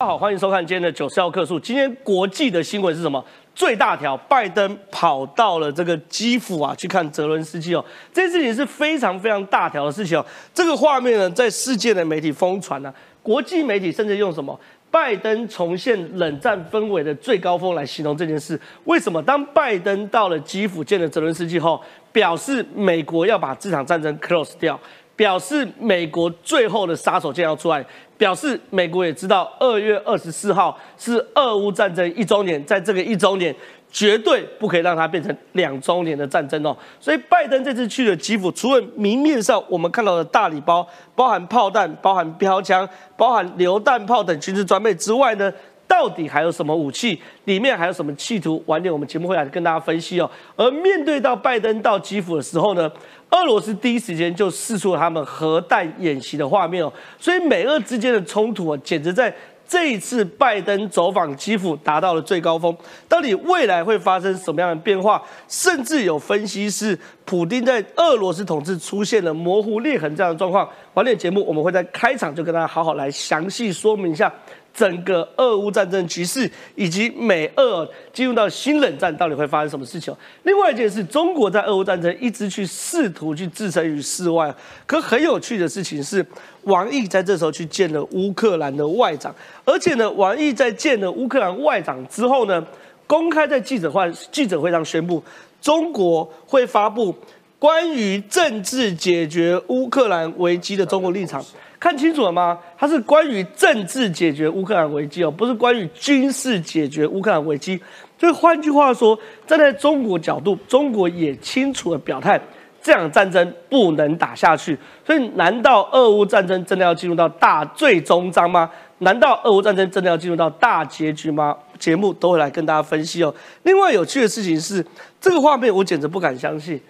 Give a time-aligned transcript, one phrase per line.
[0.00, 1.58] 大家好，欢迎收看今天的九四要客数。
[1.58, 3.22] 今天国际的新闻是什么？
[3.52, 7.84] 最大条，拜登跑到了这个基辅啊，去看泽伦斯基哦。
[8.12, 10.24] 这件事情是非常非常大条的事情哦。
[10.54, 14.56] 这个画面呢，在世界的媒体疯传呢，国际媒体甚至用什么？
[14.88, 18.58] 拜登重现冷战氛围的最高峰来形容这件事。
[18.84, 19.20] 为什么？
[19.20, 24.78] 当拜登到了基辅见了泽伦斯基后，表示美国要把这场战争 close 掉。
[25.18, 27.84] 表示美国最后的杀手锏要出来，
[28.16, 33.52] 表示美国也知道二月二十四号是俄乌战争一周年，在这个一周年
[33.90, 36.76] 绝对不可以让它变成两周年的战争哦。
[37.00, 45.52] 所以拜登这次去了基辅，除了明面上我们看到的大礼包，包含炮弹、包含标枪、包含榴弹炮等军事装备之外呢？
[45.88, 47.18] 到底还有什么武器？
[47.46, 48.62] 里面还有什么企图？
[48.66, 50.30] 晚点我们节目会来跟大家分析哦。
[50.54, 52.92] 而面对到拜登到基辅的时候呢，
[53.30, 56.92] 俄罗斯第一时间就试出了他们核弹演习的画面哦。
[57.18, 59.34] 所以美俄之间的冲突啊，简直在
[59.66, 62.74] 这一次拜登走访基辅达到了最高峰。
[63.06, 65.22] 到底未来会发生什么样的变化？
[65.46, 70.66] 甚至有分析是普京在俄罗斯统治出现了模糊裂痕这样的状况。
[70.94, 74.32] 晚点节目我们会在开场就跟大家好好来详细说明一下。
[74.78, 80.14] 整个俄乌战争局势，以及美俄进入到新冷战，到底会发生什么事情？
[80.44, 84.54] 另外一件事，中国在俄乌战争一直去试图去置身于世外。
[84.86, 86.24] 可很有趣的事情是，
[86.62, 92.64] 王毅在这时候去见了乌克兰的外长，而且呢，王毅在见了乌克兰外长之后呢，
[93.08, 95.20] 公开在记者会记者会上宣布，
[95.60, 97.12] 中国会发布
[97.58, 101.44] 关于政治解决乌克兰危机的中国立场。
[101.80, 102.58] 看清楚了吗？
[102.76, 107.80] 它是关于政治解决乌克兰危机哦，不是关于军事解决乌克兰危机。
[108.18, 112.40] 所以换句话说，站在中国角度，中国也清楚的表态，
[112.82, 114.76] 这场战争不能打下去。
[115.06, 118.68] 所以，难道俄乌战争真的要进入到大最终章吗？
[118.98, 121.56] 难道俄乌战争真的要进入到大结局吗？
[121.78, 123.32] 节目都会来跟大家分析哦。
[123.62, 124.84] 另外有趣的事情是，
[125.20, 126.80] 这个画面我简直不敢相信。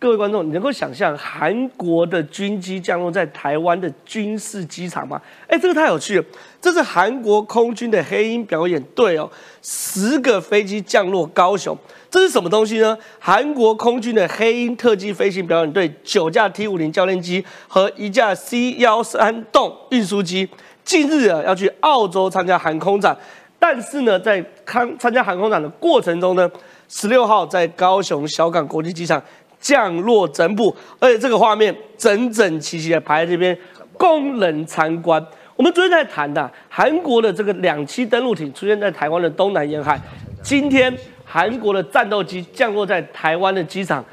[0.00, 5.20] 各位观众，你能够想象韩国的军机降落在台湾的军事机场吗？
[5.48, 6.24] 哎，这个太有趣了！
[6.60, 9.28] 这是韩国空军的黑鹰表演队哦，
[9.60, 11.76] 十个飞机降落高雄，
[12.08, 12.96] 这是什么东西呢？
[13.18, 20.48] 韩国空军的黑鹰特技飞行表演队九架 T 五零教练机和一架 C 幺三栋运输机，
[20.84, 23.18] 近日啊要去澳洲参加航空展，
[23.58, 26.48] 但是呢，在参参加航空展的过程中呢，
[26.88, 29.20] 十六号在高雄小港国际机场。
[29.60, 33.56] 降落整补，而且这个画面整整齐齐的排在这边，
[33.96, 35.24] 供人参观。
[35.56, 40.00] 我们昨天在谈的韩国的这个两栖登陆艇出现在台湾的东南沿海，
[40.42, 44.04] 今天韩国的战斗机降落在台湾的机场，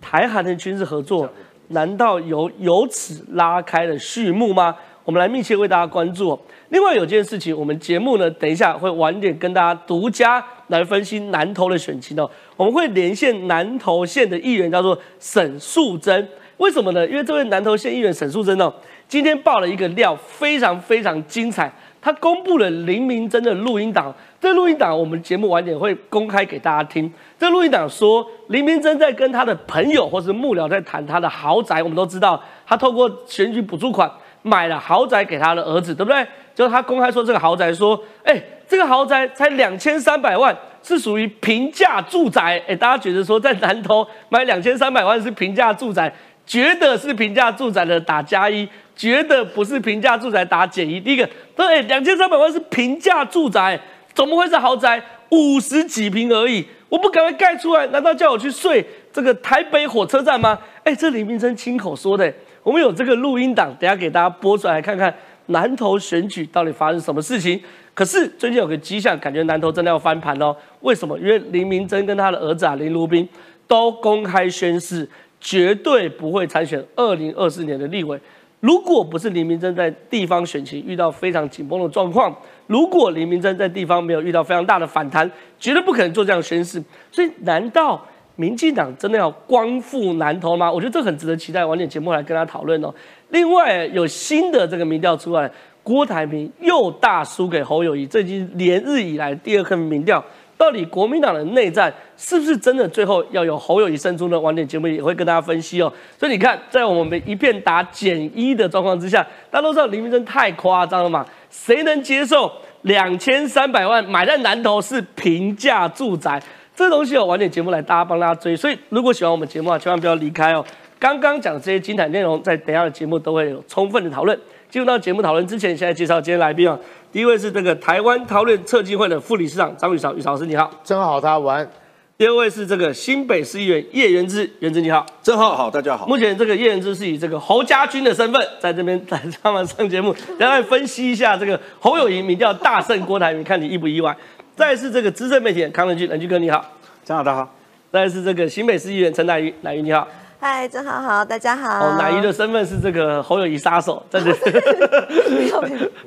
[0.00, 1.28] 台韩的军事合作
[1.68, 4.76] 难道由由此拉开了序幕吗？
[5.04, 6.38] 我们来密切为大家关注。
[6.74, 12.28] 另外有件事情，我们节目呢，等一下会晚点跟大家独家来分析南投的选情哦。
[12.56, 16.28] 我们会连线南投县的议员，叫做沈素贞。
[16.56, 17.06] 为什么呢？
[17.06, 18.74] 因为这位南投县议员沈素贞哦，
[19.06, 21.72] 今天爆了一个料，非常非常精彩。
[22.02, 27.08] 他公布了林明珍的录音档，这录音档我们节目晚点会公开给大家听。
[27.38, 31.80] 这录音档说，林明珍在跟他的朋友或是幕僚在谈他的豪宅。
[31.80, 34.10] 我们都知道，他透过选举补助款。
[34.46, 36.22] 买了豪宅给他的儿子，对不对？
[36.54, 42.62] 就他公开说这个豪宅，说，哎，这个豪宅才两千三百万，是属于平价住宅。
[42.68, 46.12] 哎，大家觉得说在南头买两千三百万是平价住宅，
[46.46, 51.00] 觉得是平价住宅的打加一，觉得不是平价住宅打减一。
[51.00, 53.78] 第一个，对，两千三百万是平价住宅，
[54.14, 55.02] 怎么会是豪宅？
[55.30, 60.56] 五十几平而已，我不赶快盖出来，难道叫我去睡这个台北火车站吗？
[60.84, 62.32] 哎，这李明珍亲口说的。
[62.62, 65.12] 我们有这个录音档，等下给大家播出来看看
[65.46, 67.60] 南投选举到底发生什么事情。
[67.92, 70.54] 可是最近有个迹象，感觉南投真的要翻盘哦。
[70.80, 71.16] 为什么？
[71.18, 73.28] 因为林明珍跟他的儿子啊林如斌
[73.68, 75.08] 都公开宣誓，
[75.40, 78.18] 绝对不会参选二零二四年的立委。
[78.60, 82.34] 如果不是林明珍在地方选情遇到非常紧绷的状况，
[82.66, 85.30] 如果林明珍在地方没有遇到非常大的反弹，
[85.60, 86.82] 绝对不可能做这样宣誓。
[87.12, 88.04] 所以，难道？
[88.36, 90.70] 民进党真的要光复南投吗？
[90.70, 92.92] 我觉得这很值得期待，晚点节目来跟他讨论哦。
[93.30, 95.50] 另外有新的这个民调出来，
[95.82, 100.24] 郭台铭又大输给侯友谊，这已经连日以来第二个民调。
[100.56, 104.38] 到底国民党的内战是不是真的最后要有侯友谊胜出呢？
[104.38, 105.92] 晚点节目也会跟大家分析哦。
[106.16, 109.20] 所以你看，在我们一片打减一的状况之下，
[109.50, 111.26] 大家都知道林明真太夸张了嘛？
[111.50, 112.50] 谁能接受
[112.82, 116.40] 两千三百万买在南投是平价住宅？
[116.76, 118.56] 这东西有晚点节目来，大家帮大家追。
[118.56, 120.64] 所以如果喜欢我们节目啊，千万不要离开哦。
[120.98, 124.36] 刚刚讲这些精彩内容，在等下的节目都会有充分的讨论。
[124.68, 126.76] 进入到节目讨论之前，现在介绍今天来宾啊，
[127.12, 130.68] 第一位是这个台湾讨论策进会的副理事长张宇潮，宇潮老师你好。
[130.82, 131.68] 正好他玩。
[132.16, 135.04] 第二位是这个新北市议员叶元之，元之你好。
[135.20, 136.06] 真好好，大家好。
[136.06, 144.16] 目前这个叶元之是以这个侯家军的身份在这边 在上面上节目，然后来分析一下这个侯友谊民调大胜郭台铭，看你意不意外？
[144.56, 146.64] 再是这个资深媒体人康仁俊，仁俊哥你好。
[147.04, 147.54] 正好大家好。
[147.90, 150.06] 再是这个新北市议员陈乃瑜，乃瑜你好。
[150.38, 151.84] 嗨，正好好，大家好。
[151.84, 154.30] 哦，乃瑜的身份是这个侯友谊杀手，在这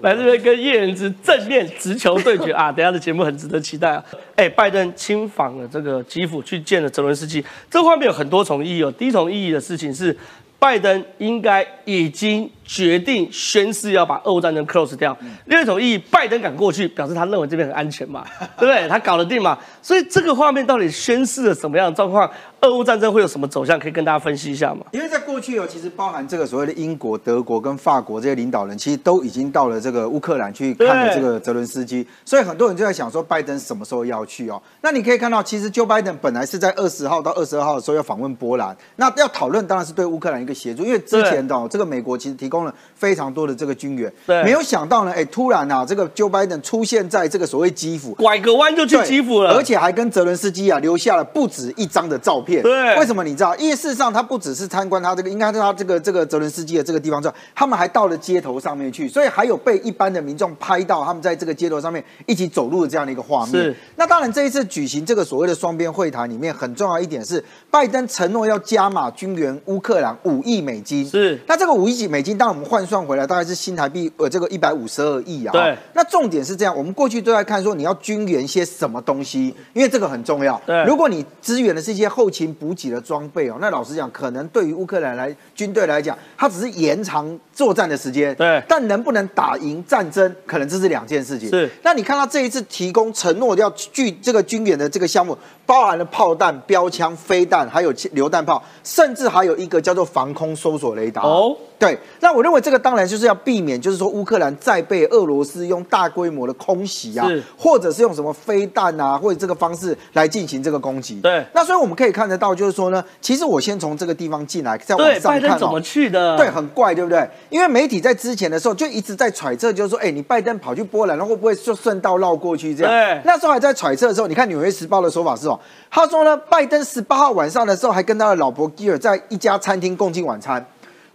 [0.01, 2.71] 来这边跟叶元之正面直球对决啊！
[2.71, 4.03] 等下的节目很值得期待啊！
[4.37, 8.89] 哎，拜登亲访了这个基辅，去见了泽伦斯基，这画面有很多重意义哦。
[8.93, 10.17] 第一重意义的事情是。
[10.59, 15.17] 拜登应该已经决定宣誓要把俄乌战争 close 掉。
[15.45, 18.23] 另一种意义，拜登敢过去，表示他认为这边很安全嘛，
[18.59, 18.87] 对不对？
[18.87, 19.57] 他搞得定嘛。
[19.81, 22.29] 所以这个画面到底宣示了什么样的状况？
[22.61, 23.77] 俄乌战争会有什么走向？
[23.79, 24.85] 可以跟大家分析一下吗？
[24.91, 32.05] 因为在过去哦，其实包含这个所谓的英国、德国跟法国这些领导人，其实都已经到了这个乌克兰去看了这个泽伦斯基。
[32.25, 34.59] 所以很多人就在想说，拜登什么时候要去哦？
[34.81, 40.37] 那你可以看到，其实 Joe Biden 本来是在二十号到二十二号的时候要访问波兰，那要讨论当然是对乌克兰。
[40.37, 52.63] 一个协助，因为之前的这个美国其实提供了非常多的这个军援，对，没有想到呢，哎，突然啊，这个 Joe Biden 出现在这个所谓基辅，拐个弯就去基辅了，而且还跟泽伦斯基啊留下了不止一张的照片。
[52.63, 53.55] 对，为什么你知道？
[53.57, 63.63] 因为事实上他不只是参观他这个，应该是他这个这个泽伦斯基的这个地方之后，他们还到了街头上面去，所以还有被一般的民众拍到他们在这个街头上面一起走路的这样的一个画面。
[63.63, 71.07] 是，那当然这一次举行这个所谓的双边会谈里面，很重要一点是，拜登承诺要加码军援乌克兰五亿美金。
[71.07, 75.51] 是，那这个五亿几美金，当我们换算回来，大概是新台币呃这个一百五十二亿啊。
[75.51, 75.77] 对。
[75.93, 80.61] 那重点是这样，我们过去都在看说你要军援些什么东西，因为这个很重要。
[80.65, 80.83] 对。
[80.85, 88.33] 如果你支援的是一些后勤补给的装备哦，那老实讲，可能对于乌克兰来军队来讲，它只是延长作战的时间。
[88.35, 88.61] 对。
[88.67, 91.49] 但能不能打赢战争，可能这是两件事情。
[91.49, 91.69] 是。
[91.83, 101.21] 那你看到这一次提供承诺要据这个军援的这个项目，包含了炮弹、标枪、飞弹，还有榴弹炮，甚至还有一个叫做防空搜索雷达。
[101.21, 101.55] 哦。
[101.79, 111.19] 对，那我认为这个当然就是要避免，就是说乌克兰再被俄罗斯用大规模的空袭啊，或者是用什么飞弹啊，或者这个方式来进行这个攻击。
[111.21, 116.35] 对，那所以我们可以看得到，就是说呢，其实我先从这个地方进来，再往上看，怎么去的？
[116.35, 117.29] 对，很怪，对不对？
[117.49, 122.91] 因为媒体在之前的时候就一直在揣测，就是说，哎，你拜登跑去波兰，那会不会就顺道绕过去这样？
[122.91, 125.59] 对，那时候还在揣测的时候，你看《纽约时报》的说法是哦，
[125.91, 130.65] 他说呢，拜登十八号晚上的时候还跟他的老婆基尔在一家餐厅共进晚餐。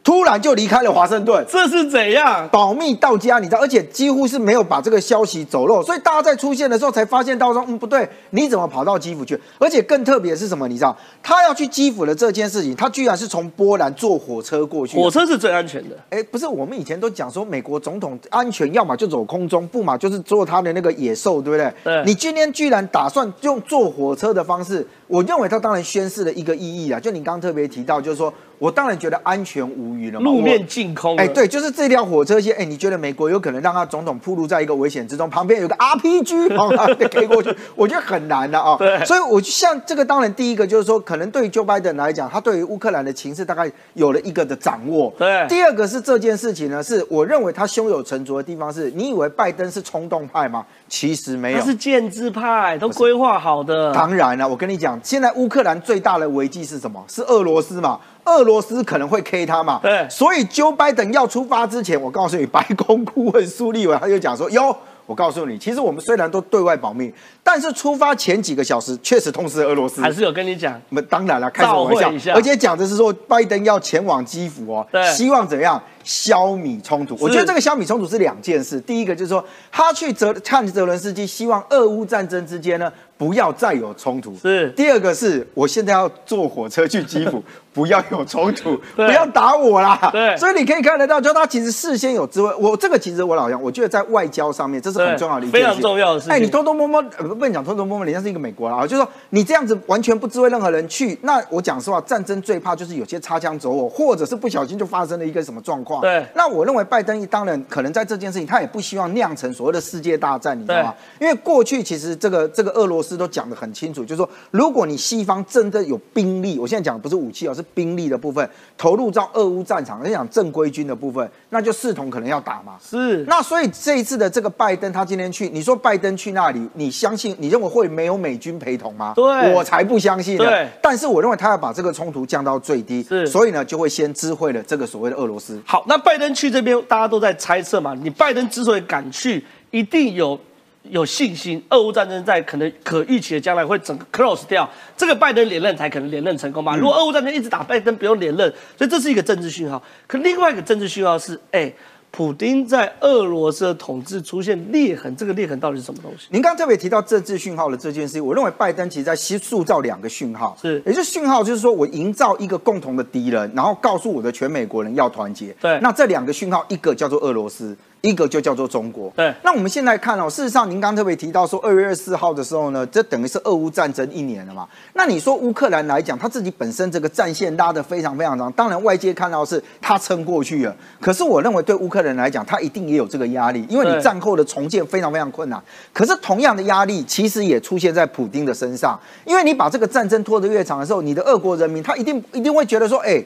[0.05, 3.39] 突然就离开了华盛顿，这是怎样保密到家？
[3.39, 9.41] 你知道，而且几乎是没有把这个消息走漏，所以大家在出现的时候才发现到说，嗯，不对，你怎么跑到基辅去？
[9.59, 10.67] 而且更特别是什么？
[10.67, 14.99] 你知道，他要去基辅的这件事情，他居然是从波兰坐火车过去。
[15.01, 15.97] 火车是最安全的。
[16.11, 21.73] 哎，不是，我们以前都讲说，美国总统安全，要么就走空中，不嘛就是坐他的那个野兽，对不对？
[21.85, 22.03] 对。
[22.05, 28.33] 你今天居然打算用坐火车的方式，我认为他当然宣示了一个意义啊，就你刚刚特别提到，就是说。
[28.63, 31.17] 我当然觉得安全无虞了，路面净空。
[31.17, 32.55] 哎，对，就是这条火车线。
[32.57, 35.29] 哎，你觉得美国有可能让他总统暴露在一个危险之中？
[35.29, 37.53] 旁边有个 RPG， 哦，可以过去？
[37.75, 38.77] 我觉得很难的啊。
[38.79, 45.13] 对，所以，我像这个，当然第一个就是说，可能对于 Joe Biden 来讲，他对于乌克兰的情势大概有了一个的掌握。
[45.19, 45.45] 对。
[45.49, 50.65] 第二个是这件事情呢，是我认为他胸有成竹的地方是，你以为拜登是冲动派吗？
[50.89, 53.93] 其实没有，他是建制派，都规划好的。
[53.93, 57.05] 当然了，我跟你讲，现在乌克兰最大的危机是什么？
[57.09, 57.99] 是俄罗斯嘛？
[58.25, 59.81] 俄罗斯可能会 K 他嘛？
[59.83, 64.77] 对，所以 Joe Biden 要出发之前，我告诉你，白宫顾问苏利文他就讲说：哟，
[65.07, 67.13] 我告诉你，其实我们虽然都对外保密，
[67.45, 70.81] 但是出发前几个小时确实通知俄罗斯，还是有跟你讲。
[70.91, 72.35] 我们当然了，开什么玩笑？
[72.35, 77.17] 而且讲的是说，拜登要前往基辅哦，对，希望怎样消弭冲突？
[77.21, 78.81] 我觉得这个消弭冲突是两件事。
[78.81, 84.37] 第一个就是说，他去泽看泽伦斯基，希望俄乌战争之间呢不要再有冲突。
[84.37, 84.71] 是。
[84.71, 87.43] 第二个是我现在要坐火车去基辅。
[87.75, 89.99] 不要有冲突，不要打我啦。
[90.13, 92.55] 对，所以你可以看得到，就他其实事先有知会。
[92.57, 96.35] 我这个其实我老杨，我觉得在外交上面这是很重要的一件非常重要的事情。
[96.35, 97.03] 哎，你偷偷摸摸，
[97.35, 101.19] 不能讲偷偷摸摸，人家是一个美国啊，就是说你这样子完全不知会任何人去。
[101.23, 106.01] 那我讲实话，战争最怕就是有些擦枪走火，或者是不小心就发生了一个什么状况。
[106.01, 106.27] 对。
[106.35, 110.95] 那我认为拜登当然可能在这件事情，他也不希望酿成所谓的世界大战，你知道吗？
[111.21, 118.49] 因为过去其实这个这个俄罗斯都讲得很清楚，就是说如果你西方真的有兵力，我现在讲的不是武器哦，是兵力的部分。
[118.77, 122.77] 投入到俄乌战场，你讲正规军的部分，那就视同可能要打嘛。
[122.83, 123.25] 是。
[123.29, 127.22] 那所以这一次的这个拜登，他今天去，你说拜登去那里，你相信？
[127.39, 129.13] 你认为会没有美军陪同吗？
[129.15, 130.45] 对，我才不相信呢。
[130.45, 130.69] 对。
[130.81, 133.27] 但是我认为他要把这个冲突降到最低，是。
[133.27, 135.61] 所以呢，就会先知会了这个所谓的俄罗斯。
[135.67, 137.95] 好，那拜登去这边，大家都在猜测嘛。
[138.03, 139.45] 你拜登之所以敢去。
[139.71, 140.39] 一定有
[140.83, 146.77] 有信心，俄乌战争在可能可预期的将来会整个 close 掉，这个拜登连任才可能连任成功嘛。
[146.77, 149.83] 如果俄乌战争一直打，拜登不用连任，所以这是一个政治讯号。
[150.07, 151.73] 可另外一个政治讯号是，哎。
[152.13, 156.27] 普丁在俄罗斯的统治出现裂痕，这个裂痕到底是什么东西？
[156.29, 165.57] 您刚特别提到政治讯号的这件事情，我认为拜登其实在塑造两个讯号，是，也就是讯号就是说我营造一个共同的敌人，然后告诉我的全美国人要团结。
[165.59, 167.75] 对，那这两个讯号，一个叫做俄罗斯。
[168.03, 169.11] 一个就叫做中国。
[169.17, 174.69] 对，那我们现在看哦，事实上您刚特别提到说，二月二十四号的时候呢，这等于是俄乌战争一年了嘛。
[174.95, 180.77] 那你说乌克兰来讲，他自己本身这个战线拉得非常非常长，当然外界看到是他撑过去了。
[181.01, 185.63] 可是我认为对乌克兰来讲，他一定也有这个压力，因为你战后的重建非常非常困难。
[185.93, 193.23] 可是同样的压力其实也出现在普京的身上，因为你把这个战争拖得越长的时候，你的俄国人民他一定一定会觉得说，哎。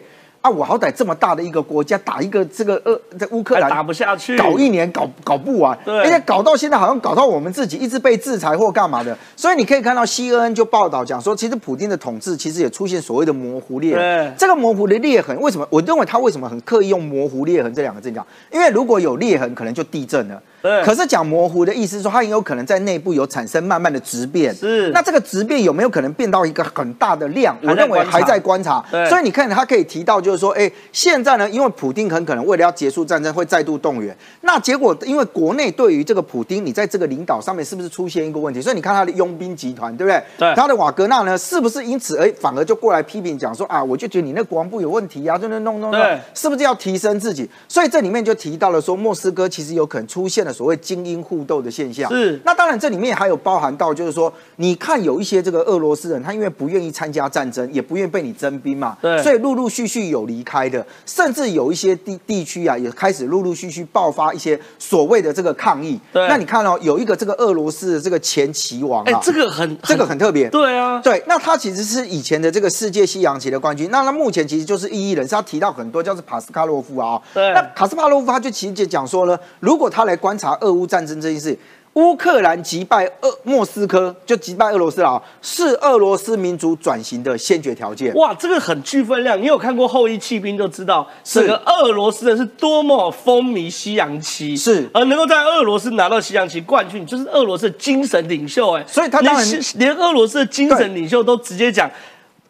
[0.47, 9.17] 啊，我好歹这么大的一个国家，打一个这个呃，在乌克兰打不下去，搞一年搞搞不完，而且搞到现在好像搞到我们自己一直被制裁或干嘛的。
[9.35, 14.35] 所以你可以看到 CNN 就报道讲说，其实普京的统治其实也出现所谓的模糊裂痕。
[14.39, 15.67] 这个模糊的裂痕为什么？
[15.69, 18.25] 我认为他为什么很刻意用模糊裂痕这两个字讲？
[18.53, 20.41] 因为如果有裂痕，可能就地震了。
[20.85, 24.55] 可是讲模糊的意思说，它很有可能在内部有产生慢慢的质变。
[24.55, 27.57] 是，那这个质变有没有可能变到一个很大的量？
[27.63, 28.85] 我认为还在观察。
[29.09, 34.17] 所以你看，他可以提到就是说，哎，现在呢，因为普丁很可能为了要结束战争，会再度动员。
[34.43, 38.61] 那结果，因为国内对于这个普丁，你在这个领导上面是不是出现一个问题？
[38.61, 40.23] 所以你看他的佣兵集团，对不对？
[40.39, 40.55] 对。
[40.55, 47.49] 他的瓦格纳呢，是不是因此而反而就过来批评讲说啊，我就觉得你那国防部有问题啊，就那弄弄弄，是不是要提升自己？
[47.69, 51.17] 所以这里面就提到了说，莫斯科其实有可能出现了所谓精英。
[51.27, 52.09] 互斗的现象。
[52.09, 65.99] 是，那当然这里面还有包含到，就是说，你看有一些这个俄罗斯人，他因为不愿意参加战争，也不愿意被你征兵嘛，对，所以陆陆续续有离开的，甚至有一些地地区啊，也开始陆陆续续爆发一些所谓的这个抗议。
[66.13, 70.49] 对，那你看哦，有一个这个俄罗斯的这个前棋王啊，这个很这个很特别。
[70.51, 81.59] 对啊，对，那他其实是以前的这个世界西洋棋的冠军，那他目前其实就是异议人士，他提到很多叫做帕斯卡洛夫啊，对，那卡斯帕洛夫他就其实就讲说呢，如果他来观察俄乌战争这件事。
[81.95, 88.15] 乌克兰击败俄莫斯科，就击败俄罗斯了，是俄罗斯民族转型的先决条件。
[88.15, 89.41] 哇，这个很具分量。
[89.41, 98.73] 你有看过《后裔弃兵》就知道，这个俄罗斯人是多么风靡西洋棋，是而能够在俄罗斯拿到西洋棋冠军，就是俄罗斯的精神领袖。
[98.73, 101.91] 哎，所以他当然连俄罗斯的精神领袖都直接讲。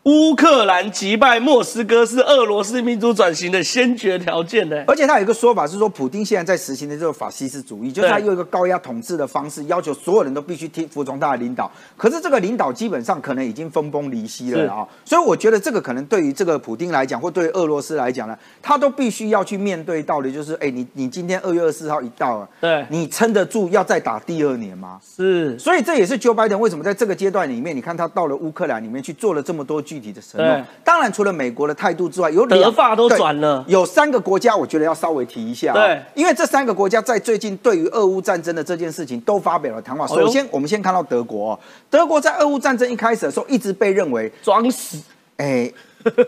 [0.07, 11.69] 乌克兰击败莫斯科是俄罗斯民族转型的先决条件呢，而且他有一个说法是说，普京现在在实行的这个法西斯主义，就是他用一个高压统治的方式，要求所有人都必须听服从他的领导。
[11.97, 25.01] 可是这个领导基本上可能已经分崩离析了啊，所以我觉得这个可能对于这个普京来讲，或对俄罗斯来讲呢，他都必须要去面对到的，就是哎，你你今天二月二十四号一到了，对，你撑得住要再打第二年吗？
[25.05, 30.65] 是，所以这也是 Joe Biden 为什么在这个阶段里面，你看他到了乌克兰里面去做了这么多具体的承诺。
[30.85, 35.73] 当然，除了美国的态度之外，有德法都转了，有三个国家，我觉得要稍微提一下。
[35.73, 40.07] 对，因为这三个国家在最近对于俄乌战争的这件事情都发表了谈话。
[40.07, 44.99] 首先，我们先看到德国，德国在俄乌战争一开始的时候，一直被认为装死，
[45.39, 45.73] 哎。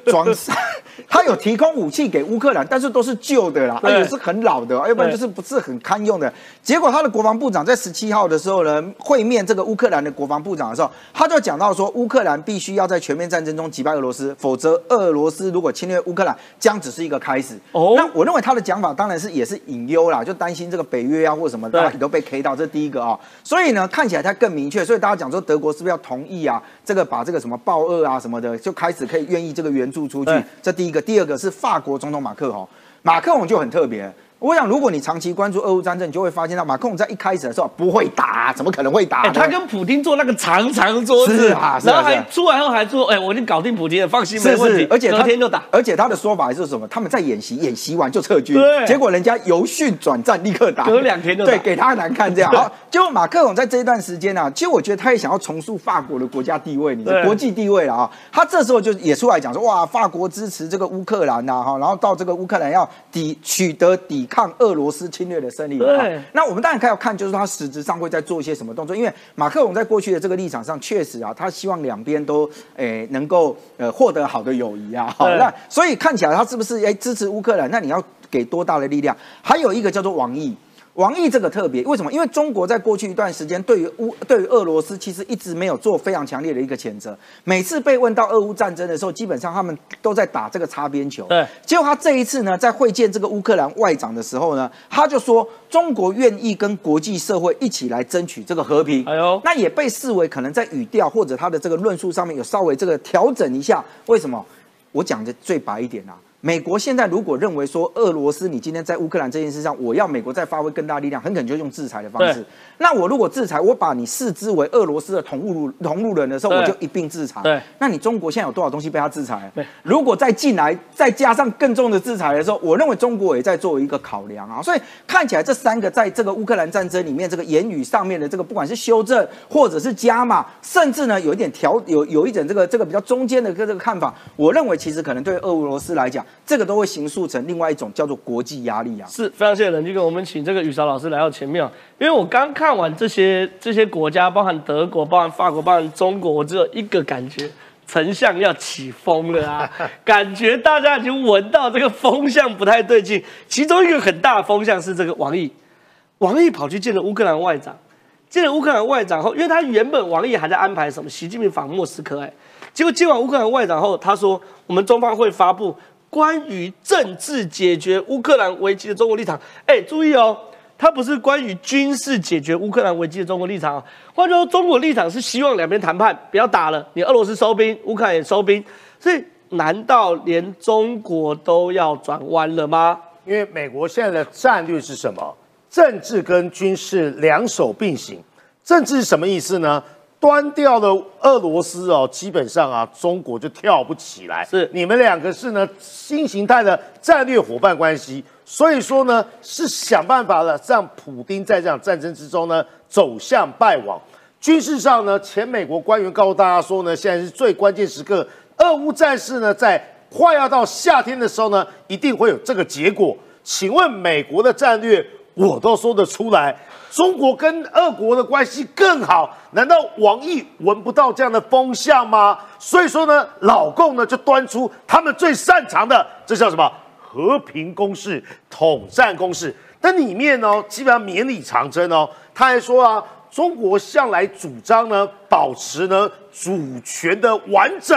[0.06, 0.52] 装傻，
[1.08, 6.32] 他有提供武器给乌克兰，但是都是旧的啦，而且是很老的，要不然就是不是很堪用的。
[6.62, 17.58] 结果他的国防部长在十七号的时候呢，会面这个乌克兰的国防部长的时候，他就讲到说，乌克兰必须要在全面战争中击败俄罗斯，否则俄罗斯如果侵略乌克兰，将只是一个开始。
[17.72, 23.18] 哦，那我认为他的讲法当然是也是隐忧啦，就担心这个北约啊或什么，大家都被 K 到，这是第一个啊。
[23.42, 26.62] 所以呢，看起来他更明确，所以大家讲说德国是不是要同意啊？
[26.84, 30.30] 这个把这个什么报恶啊什么的，就开始可以愿意这个援助出去。
[30.62, 32.68] 这第一个，第二个是法国总统马克龙，
[33.02, 34.12] 马克龙就很特别。
[34.40, 39.28] 我想，如果你长期关注俄乌战争，你就会发现到马克龙在一开始的时候不会打，怎么可能会打？
[39.32, 46.86] 他跟普京坐那个长长桌子啊，然后还出来后还说：“哎，我已经搞定普京了，放心，没问题。”而且隔天就打，而且他的说法是什么？
[46.86, 48.54] 他们在演习，演习完就撤军。
[48.54, 52.50] 对，结果人家由训转战，立刻打，隔两天就对，给他难看这样。
[52.54, 58.08] 好，结果马克龙在这一段时间呢，其实我觉得他也想要重塑法国的国家地位，你的国际地位了啊。
[58.30, 65.78] 他这时候就也出来讲说：“哇，法国支持这个乌克兰呐，哈，然后到这个乌克兰要抵取得抵抗俄罗斯。”侵略的胜利。
[65.78, 68.94] 对，那我们当然要看，就是他实质上会在做一些什么动作。
[68.94, 75.12] 因为马克龙在过去的这个立场上，确实啊，他希望两边都诶能够呃获得好的友谊啊。
[75.16, 77.70] 好，那所以看起来他是不是诶支持乌克兰？
[77.70, 79.16] 那你要给多大的力量？
[79.42, 80.54] 还有一个叫做王毅。
[80.98, 82.12] 王毅这个特别，为什么？
[82.12, 87.16] 因为中国在过去一段时间对于乌对于俄罗斯其实一直没有做非常强烈的一个谴责。
[87.44, 91.24] 每次被问到俄乌战争的时候，基本上他们都在打这个擦边球。
[91.28, 91.46] 对。
[91.64, 99.04] 结果他这一次呢，在会见这个乌克兰外长的时候呢，他就说中国愿意跟国际社会一起来争取这个和平。
[99.04, 103.84] 哎呦，那也被视为可能在语调或者他的这个论述上面有稍微这个调整一下。
[104.06, 104.44] 为什么？
[104.90, 106.18] 我讲的最白一点啊。
[106.40, 112.44] 美国现在如果认为说俄罗斯你今天在乌克兰这件事上，我要美国再发挥更大力量，很可能就用制裁的方式。
[112.78, 117.40] 那我如果制裁，我把你视之为俄罗斯的同路同路人的时候，我就一并制裁。
[117.42, 119.50] 对，那你中国现在有多少东西被他制裁？
[119.52, 124.62] 对，如果再进来，再加上更重的制裁的时候，我认为中国也在作为一个考量啊。
[124.62, 139.08] 所以看起来这三个在这个乌克兰战争里面，这个言语上面的这个不管是修正或者是加码，甚至呢有一点调有有一点这个这个比较中间的个这个看法，我认为其实可能对俄罗斯来讲，这个都会形塑成另外一种叫做国际压力啊。
[139.08, 143.48] 是非常谢谢冷静哥，我们请这个雨韶老师来到前面啊，因为我刚看完这些。
[143.60, 147.50] 这些国家，包含德国、包含法国、包含中国，我只有一个感觉，
[147.86, 149.70] 丞相要起风了啊！
[150.04, 153.22] 感觉大家已经闻到这个风向不太对劲。
[153.48, 155.50] 其中一个很大的风向是这个王毅，
[156.18, 157.76] 王毅跑去见了乌克兰外长，
[158.28, 162.32] 见了乌克兰外长后，因为他原本王毅还在安排什么习近平访莫斯科，哎，
[162.72, 165.76] 结果见完乌克兰外长后，他说我们中方会发布
[166.10, 169.40] 关于政治解决乌克兰危机的中国立场。
[169.66, 170.36] 哎，注意哦。
[170.80, 173.84] 它不是关于军事解决乌克兰危机的中国立场，
[174.14, 178.64] 换句话说，中国立场是希望两边谈判，不要打了，你俄罗斯收兵，乌克兰也收兵。
[179.00, 182.96] 所以，难道连中国都要转弯了吗？
[183.26, 185.36] 因为美国现在的战略是什么？
[185.68, 188.22] 政治跟军事两手并行。
[188.62, 189.82] 政治是什么意思呢？
[190.20, 190.88] 端掉了
[191.20, 194.44] 俄罗斯哦，基本上啊，中国就跳不起来。
[194.44, 198.24] 是你们两个是呢新形态的战略伙伴关系。
[198.44, 204.00] 所以说呢，是想办法了，让普京在这场战争之中呢走向败亡。
[204.40, 209.78] 军事上呢，前美国官员告诉大家说呢，现在是最关键时刻，俄乌战事呢在
[210.10, 213.16] 快要到夏天的时候呢，一定会有这个结果。
[213.44, 215.04] 请问美国的战略
[215.38, 216.52] 我都说得出来，
[216.90, 222.36] 中国跟俄国的关系更好，难道王毅闻不到这样的风向吗？
[222.58, 226.68] 所以说呢，老共呢就端出他们最擅长的，这叫什么？
[227.00, 232.08] 和平攻势、统战攻势，但里面呢，基本上绵里藏针哦。
[232.34, 237.96] 他还说啊，中国向来主张呢，保持呢主权的完整。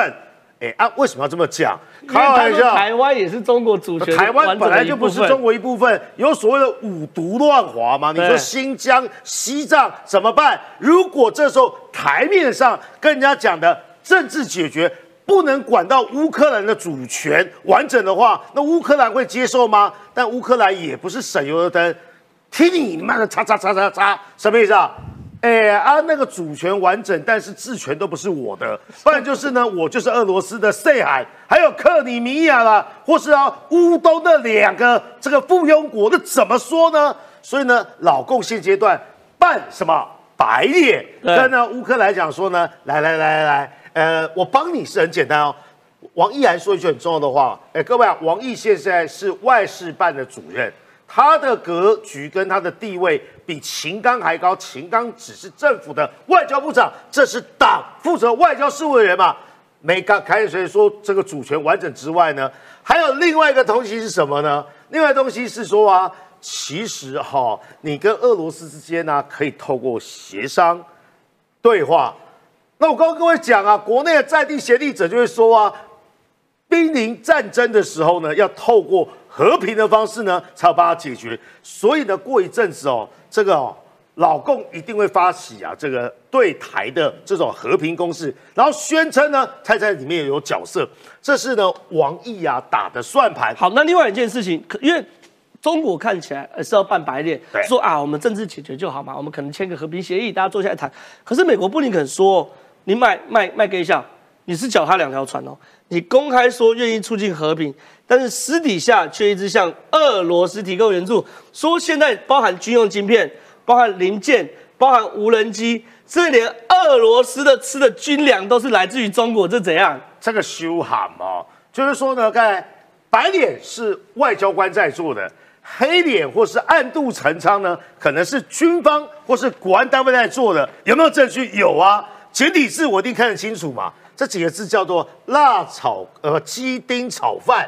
[0.59, 1.75] 哎啊，为什么要这么讲？
[2.07, 8.11] 开玩笑，台湾也是中国主权，台湾本来就不是中国一部分，有所谓的五毒乱华嘛？
[8.11, 10.59] 你说新疆、西藏怎么办？
[10.79, 14.91] 如果这时候台面上跟人家讲的政治解决。
[15.23, 19.93] 不能管到乌克兰的主权完整的话，那乌克兰会接受吗？
[20.13, 21.95] 但乌克兰也不是省油的灯，
[22.49, 24.91] 听你妈的叉叉叉叉叉，什么意思啊？
[25.41, 37.15] 哎啊，那个主权完整，但是治权都不是我的， 不然就是呢，我就是俄罗斯的塞海，还有克里米亚啦，或是啊乌东的两个这个附庸国，那怎么说呢？
[37.41, 39.01] 所以呢，老共现阶段
[39.39, 43.77] 办什么白脸，跟呢乌克兰讲说呢，来来来来来。
[43.93, 45.55] 呃，我帮你是很简单哦。
[46.13, 50.71] 王毅还说一句很重要的话，哎，各位啊，王毅现在是外事办的主任，
[51.13, 54.55] 他的格局跟他的地位比秦刚还高。
[54.55, 59.35] 秦刚只是政府的外交部长，这是党负责外交事务的人嘛。
[59.81, 62.49] 没刚开始说这个主权完整之外呢，
[62.81, 64.65] 还有另外一个东西是什么呢？
[64.91, 70.81] 另外东西是说啊，其实哈，你跟俄罗斯之间呢，可以透过协商
[71.61, 72.15] 对话。
[72.77, 75.73] 那我刚跟各位讲啊，国内的在地协力者就会说啊，
[76.71, 81.37] 濒临战争的时候呢，要透过和平的方式呢，才有办法解决。
[81.61, 83.75] 所以呢，过一阵子哦，这个哦，
[84.15, 90.87] 老共一定会发起啊，这个对台的这种和平攻势，然后宣称呢，他在里面有角色。
[91.21, 93.53] 这是呢，王毅啊打的算盘。
[93.53, 95.05] 好，那另外一件事情，因为
[95.61, 100.89] 中国看起来是要扮白脸，说啊，我们政治解决就好嘛，我们可能签个和平协议，大家坐下来谈。
[101.25, 102.49] 可是美国布林肯说。
[102.85, 104.03] 你卖卖卖给一下，
[104.45, 105.57] 你是脚踏两条船哦。
[105.89, 107.73] 你公开说愿意促进和平，
[108.07, 113.29] 但是私底下却一直向俄罗斯提供援助，说现在包含军用晶片、
[113.65, 119.99] 包含零件、包含无人机，甚至连俄罗斯的吃的军粮都是来自于中国，这怎样？
[120.19, 122.65] 这个羞喊嘛，就是说呢，刚才
[123.09, 125.29] 白脸是外交官在做的，
[125.61, 131.49] 黑脸或是暗度陈仓呢，可能是军方或是国安单位在做的，有没有证据？
[131.49, 132.07] 有啊。
[132.31, 133.91] 简体字我一定看得清楚嘛？
[134.21, 137.67] 这几个字叫做“辣炒”呃鸡丁炒饭，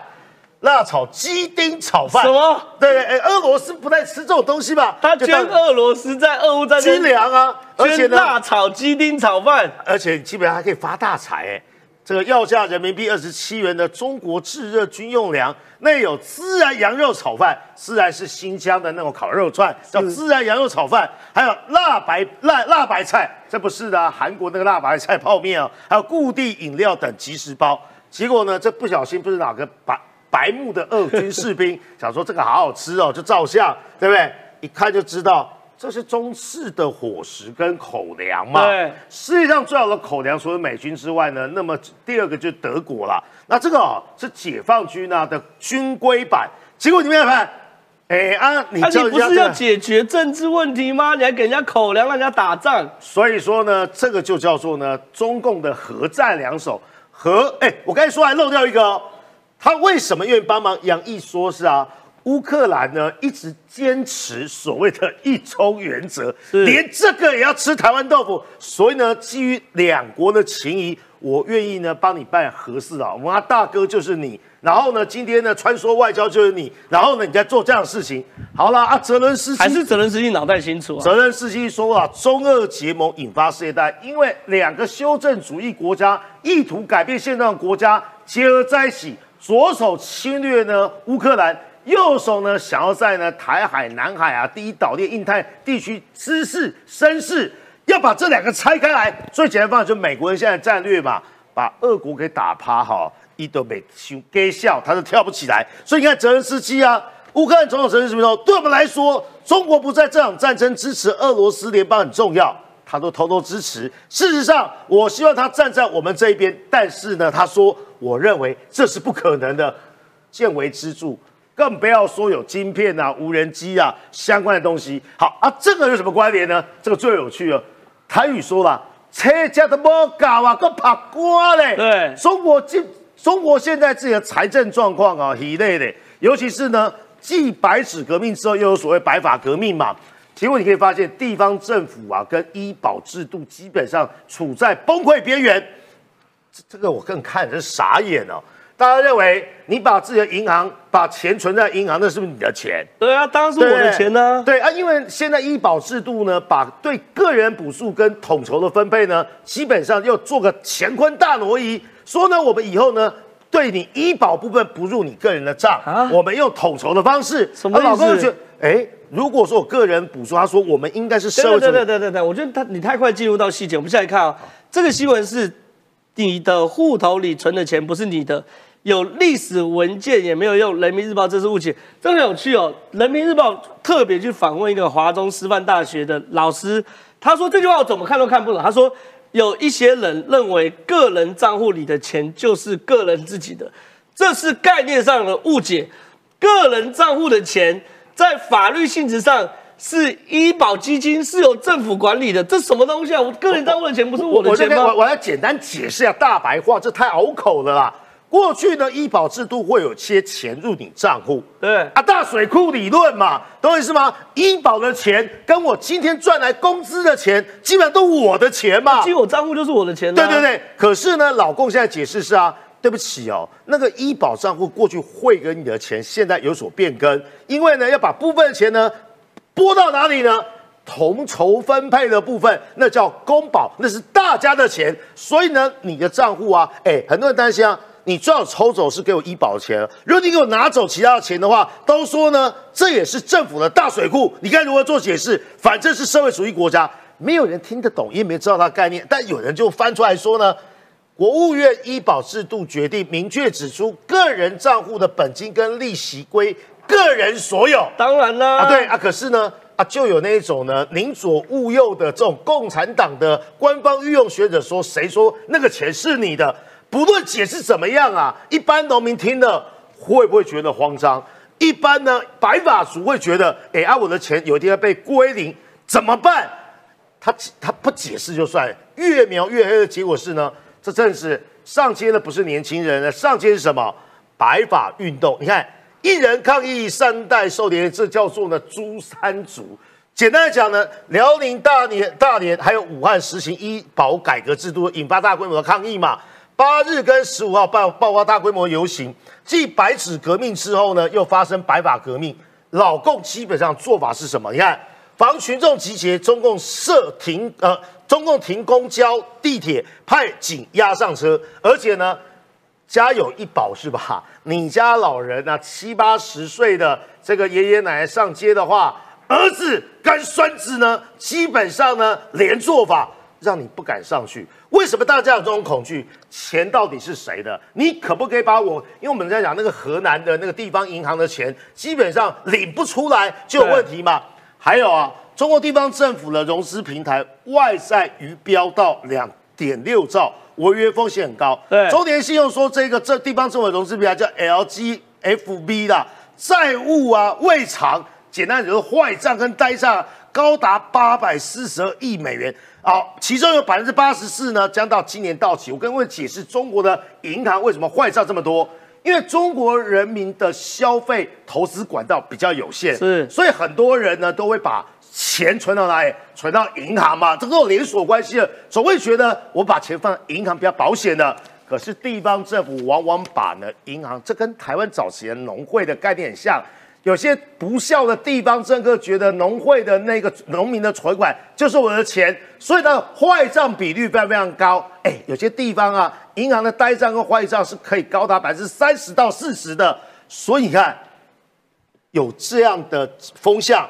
[0.59, 2.23] 辣炒鸡丁炒饭。
[2.23, 2.61] 什么？
[2.79, 4.95] 对对，哎，俄罗斯不太吃这种东西吧？
[5.01, 11.63] 他捐俄罗斯在俄乌战争军粮啊，而且辣炒鸡丁炒饭，而且基本上还可以发大财哎。
[12.05, 27.79] 这个要价人民币二十七元的中国炙热军用粮，内有孜然羊肉炒饭，孜然是新疆的那种烤肉串，叫孜然羊肉炒饭，还有辣白辣辣白菜，这不是的，韩国那个辣白菜泡面哦，还有固地饮料等即食包。
[28.09, 29.97] 结果呢，这不小心不是哪个白
[30.29, 34.33] 白目的俄军士兵想说这个好好吃哦，就照相，对不对？
[34.59, 35.52] 一看就知道。
[35.83, 38.65] 这是中式的伙食跟口粮嘛？
[38.65, 43.21] 对，世界上最好的口粮除了美军之外呢，那么第二个就是德国了。
[43.47, 46.49] 那这个哦是解放军啊的军规版。
[46.77, 47.49] 结果你们看，
[48.07, 51.15] 哎啊，你你不是要解决政治问题吗？
[51.15, 52.89] 你还给人家口粮，让人家打仗。
[53.01, 56.81] 所以说呢，这个就叫做呢中共的核战两手。
[57.11, 59.01] 核哎，我刚才说还漏掉一个，
[59.59, 60.79] 他为什么愿意帮忙？
[60.83, 61.85] 杨毅说是啊。
[62.23, 68.41] 乌克兰呢一直坚持所谓的一中原则，连这个也要吃台湾豆腐。
[68.59, 73.13] 所以呢，基于两国的情谊，我愿意呢帮你办合适啊。
[73.13, 78.23] 我们大哥就是你，然后呢，今天呢穿梭外交就是你，然后呢你在做这样的事情。
[78.55, 80.97] 好了啊，泽伦斯基还是泽伦斯基脑袋清楚。
[80.99, 91.53] 泽伦斯基说啊，中俄结盟引发世界大因为两个修正主义国家意图改变现状的国家结合在一起，着手侵略呢乌克兰。
[91.85, 97.51] 右手呢，想要在呢台海、南海啊、第一岛链、印太地区滋事、生事，
[97.85, 99.11] 要把这两个拆开来。
[99.31, 101.21] 最简单方法就美国人现在战略嘛，
[101.53, 105.65] 把俄国给打趴哈，一都没修给笑，他都跳不起来。
[105.83, 113.91] 所以你看泽连斯基啊，乌克兰总统泽连斯基说，对我们来说，中国不在这场战争支持俄罗斯联邦很重要，他都偷偷支持。
[114.09, 119.75] 事实上，我希望他站在我们这一边，但是呢，他说，我认为这是不可能的，
[120.31, 121.17] 见微知著。
[121.55, 125.01] 更不要说有晶片啊、无人机啊相关的东西。
[125.17, 126.63] 好啊，这个有什么关联呢？
[126.81, 127.63] 这个最有趣了。
[128.07, 131.75] 台语说了，车家的莫搞啊，个怕瓜嘞。
[131.75, 132.85] 对，中国今
[133.15, 135.93] 中国现在自己的财政状况啊，很累的。
[136.19, 139.95] 尤其是呢，继白纸革命之后，又有所谓白发革命嘛。
[140.35, 145.63] 结果你可以发现，地方政府啊，跟医保制度基本上处在崩溃边缘。
[146.51, 148.41] 这这个我更看人傻眼哦。
[148.83, 152.85] 大家认为你把自己的银行把钱存在银行，那是不是你的钱？
[152.99, 154.43] 对啊，当然是我的钱呢。
[154.45, 163.13] 对啊，因为现在医保制度呢，把对个人补助跟统筹的分配呢，基本上要做个乾坤大挪移，说呢，我们以后呢，
[163.49, 165.79] 对你医保部分不入你个人的账，
[166.11, 167.49] 我们用统筹的方式。
[167.55, 168.35] 什么意思？
[168.59, 171.57] 哎，如果说我个人补助，他说我们应该是社会。
[171.57, 174.37] 对对对对对，我觉得他你太快进入到细节，我们现在看啊，
[174.69, 175.49] 这个新闻是。
[176.15, 178.43] 你的户头里存的钱不是你的，
[178.83, 180.79] 有历史文件也没有用。
[180.79, 182.73] 人民日报这是误解，这很有趣哦。
[182.91, 186.83] 人民日报特别去访问一个华中师范大学的老师，
[187.19, 188.61] 他说这句话我怎么看都看不懂。
[188.61, 188.89] 他说
[189.31, 193.71] 有一些人认为个人账户里的钱就是个人自己的，
[194.13, 195.89] 这是概念上的误解。
[196.39, 197.81] 个人账户的钱
[198.13, 199.49] 在法律性质上。
[199.75, 203.19] 是医保基金是由政府管理的，这什么东西啊？
[203.19, 204.85] 我个人账户的钱不是我的钱吗？
[204.85, 207.93] 我我要简单解释一下大白话，这太拗口了啦。
[208.33, 214.11] 过去呢，医保制度会有些钱入你账户，对啊，大水库理论嘛，懂我意思吗？
[214.33, 220.11] 医保的钱跟我今天赚来工资的钱，基本上都我的钱嘛，进我账户就是我的钱。
[220.15, 228.91] 对对对，可是呢，老公现在解释是啊，对不起哦，那个医保账户过去汇给你的钱，现在有所变更，因为呢，要把部分的钱呢。
[229.53, 230.35] 拨到哪里呢？
[230.83, 234.93] 同筹分配的部分，那叫公保，那是大家的钱。
[235.13, 245.41] 所以呢，你的账户啊，哎，很多人担心啊，你最好抽走是给我医保的钱，如果你给我拿走其他的钱的话，都说呢，这也是政府的大水库，你该如何做解释？
[245.57, 249.05] 反正是社会主义国家，没有人听得懂，也没知道它概念。
[249.09, 250.53] 但有人就翻出来说呢，
[251.15, 256.55] 国务院医保制度决定明确指出，个人账户的本金跟利息归。
[256.85, 266.53] 个人所有，当然啦，啊对啊，可是呢啊，就有那一种呢宁左勿右的这种共产党的官方御用学者说，谁说那个钱是你的？
[266.93, 269.65] 不论解释怎么样啊，一般农民听了
[269.97, 271.19] 会不会觉得慌张？
[271.57, 275.55] 一般呢白发族会觉得，哎啊，我的钱有一天要被归零，
[275.87, 276.47] 怎么办？
[277.19, 280.53] 他他不解释就算，越描越黑的结果是呢，
[280.83, 283.91] 这正是上街的不是年轻人，上街是什么？
[284.37, 285.67] 白发运动，你看。
[286.03, 289.79] 一人抗议三代受连，这叫做呢诛三族。
[290.13, 296.19] 简单的讲呢，辽宁大连、大连还有武汉实行医保改革制度，引发大规模的抗议嘛。
[296.55, 299.13] 八日跟十五号爆爆发大规模游行，
[299.43, 302.35] 继白纸革命之后呢，又发生白发革命。
[302.71, 304.51] 老共基本上做法是什么？
[304.51, 304.79] 你看，
[305.17, 312.17] 防群众集结，中共设停呃，中共停公交、地铁，派警押上车，而且呢，
[312.87, 314.23] 家有一宝是吧？
[314.43, 323.09] 你家老人啊，七八十岁的这个爷爷奶奶上街的话，儿子跟孙子呢，基本上呢，连做法。
[323.43, 326.07] 让你不敢上去，为什么大家有这种恐惧？
[326.29, 327.59] 钱到底是谁的？
[327.73, 328.81] 你可不可以把我？
[329.01, 334.23] 因为我们在讲那个河南的那个地方银行的钱，基本上领不出来就有问题嘛。
[334.57, 341.59] 还有啊，中国地方政府的融资平台外债余标到两点六兆，违约风险很高。
[341.69, 352.53] 对，中联信用说这个这地方政府融资平台叫 LGFB 啦债务啊未偿，简单就是坏账跟呆账高达八百四十二亿美元。
[352.85, 355.71] 好，其中有百分之八十四呢，将到今年到期。
[355.71, 358.69] 我跟各位解释，中国的银行为什么坏账这么多？
[359.03, 366.13] 因为中国人民的消费投资管道比较有限，是，所以很多人呢都会把钱存到哪里？
[366.35, 371.33] 存到银行嘛，这个有连锁关系的，总会觉得我把钱放银行比较保险的。
[371.65, 376.61] 可是地方政府往往把呢银行，这跟台湾早期的农会的概念很像。
[377.03, 384.89] 有些不孝的地方政客觉得农会的那个农民的存款就是我的钱，所以呢坏账比率非常非常高。
[385.03, 389.97] 哎，有些地方啊，银行的呆账跟坏账是可以高达百分之三十到四十的。
[390.29, 390.97] 所以你看，
[392.11, 393.87] 有这样的风向，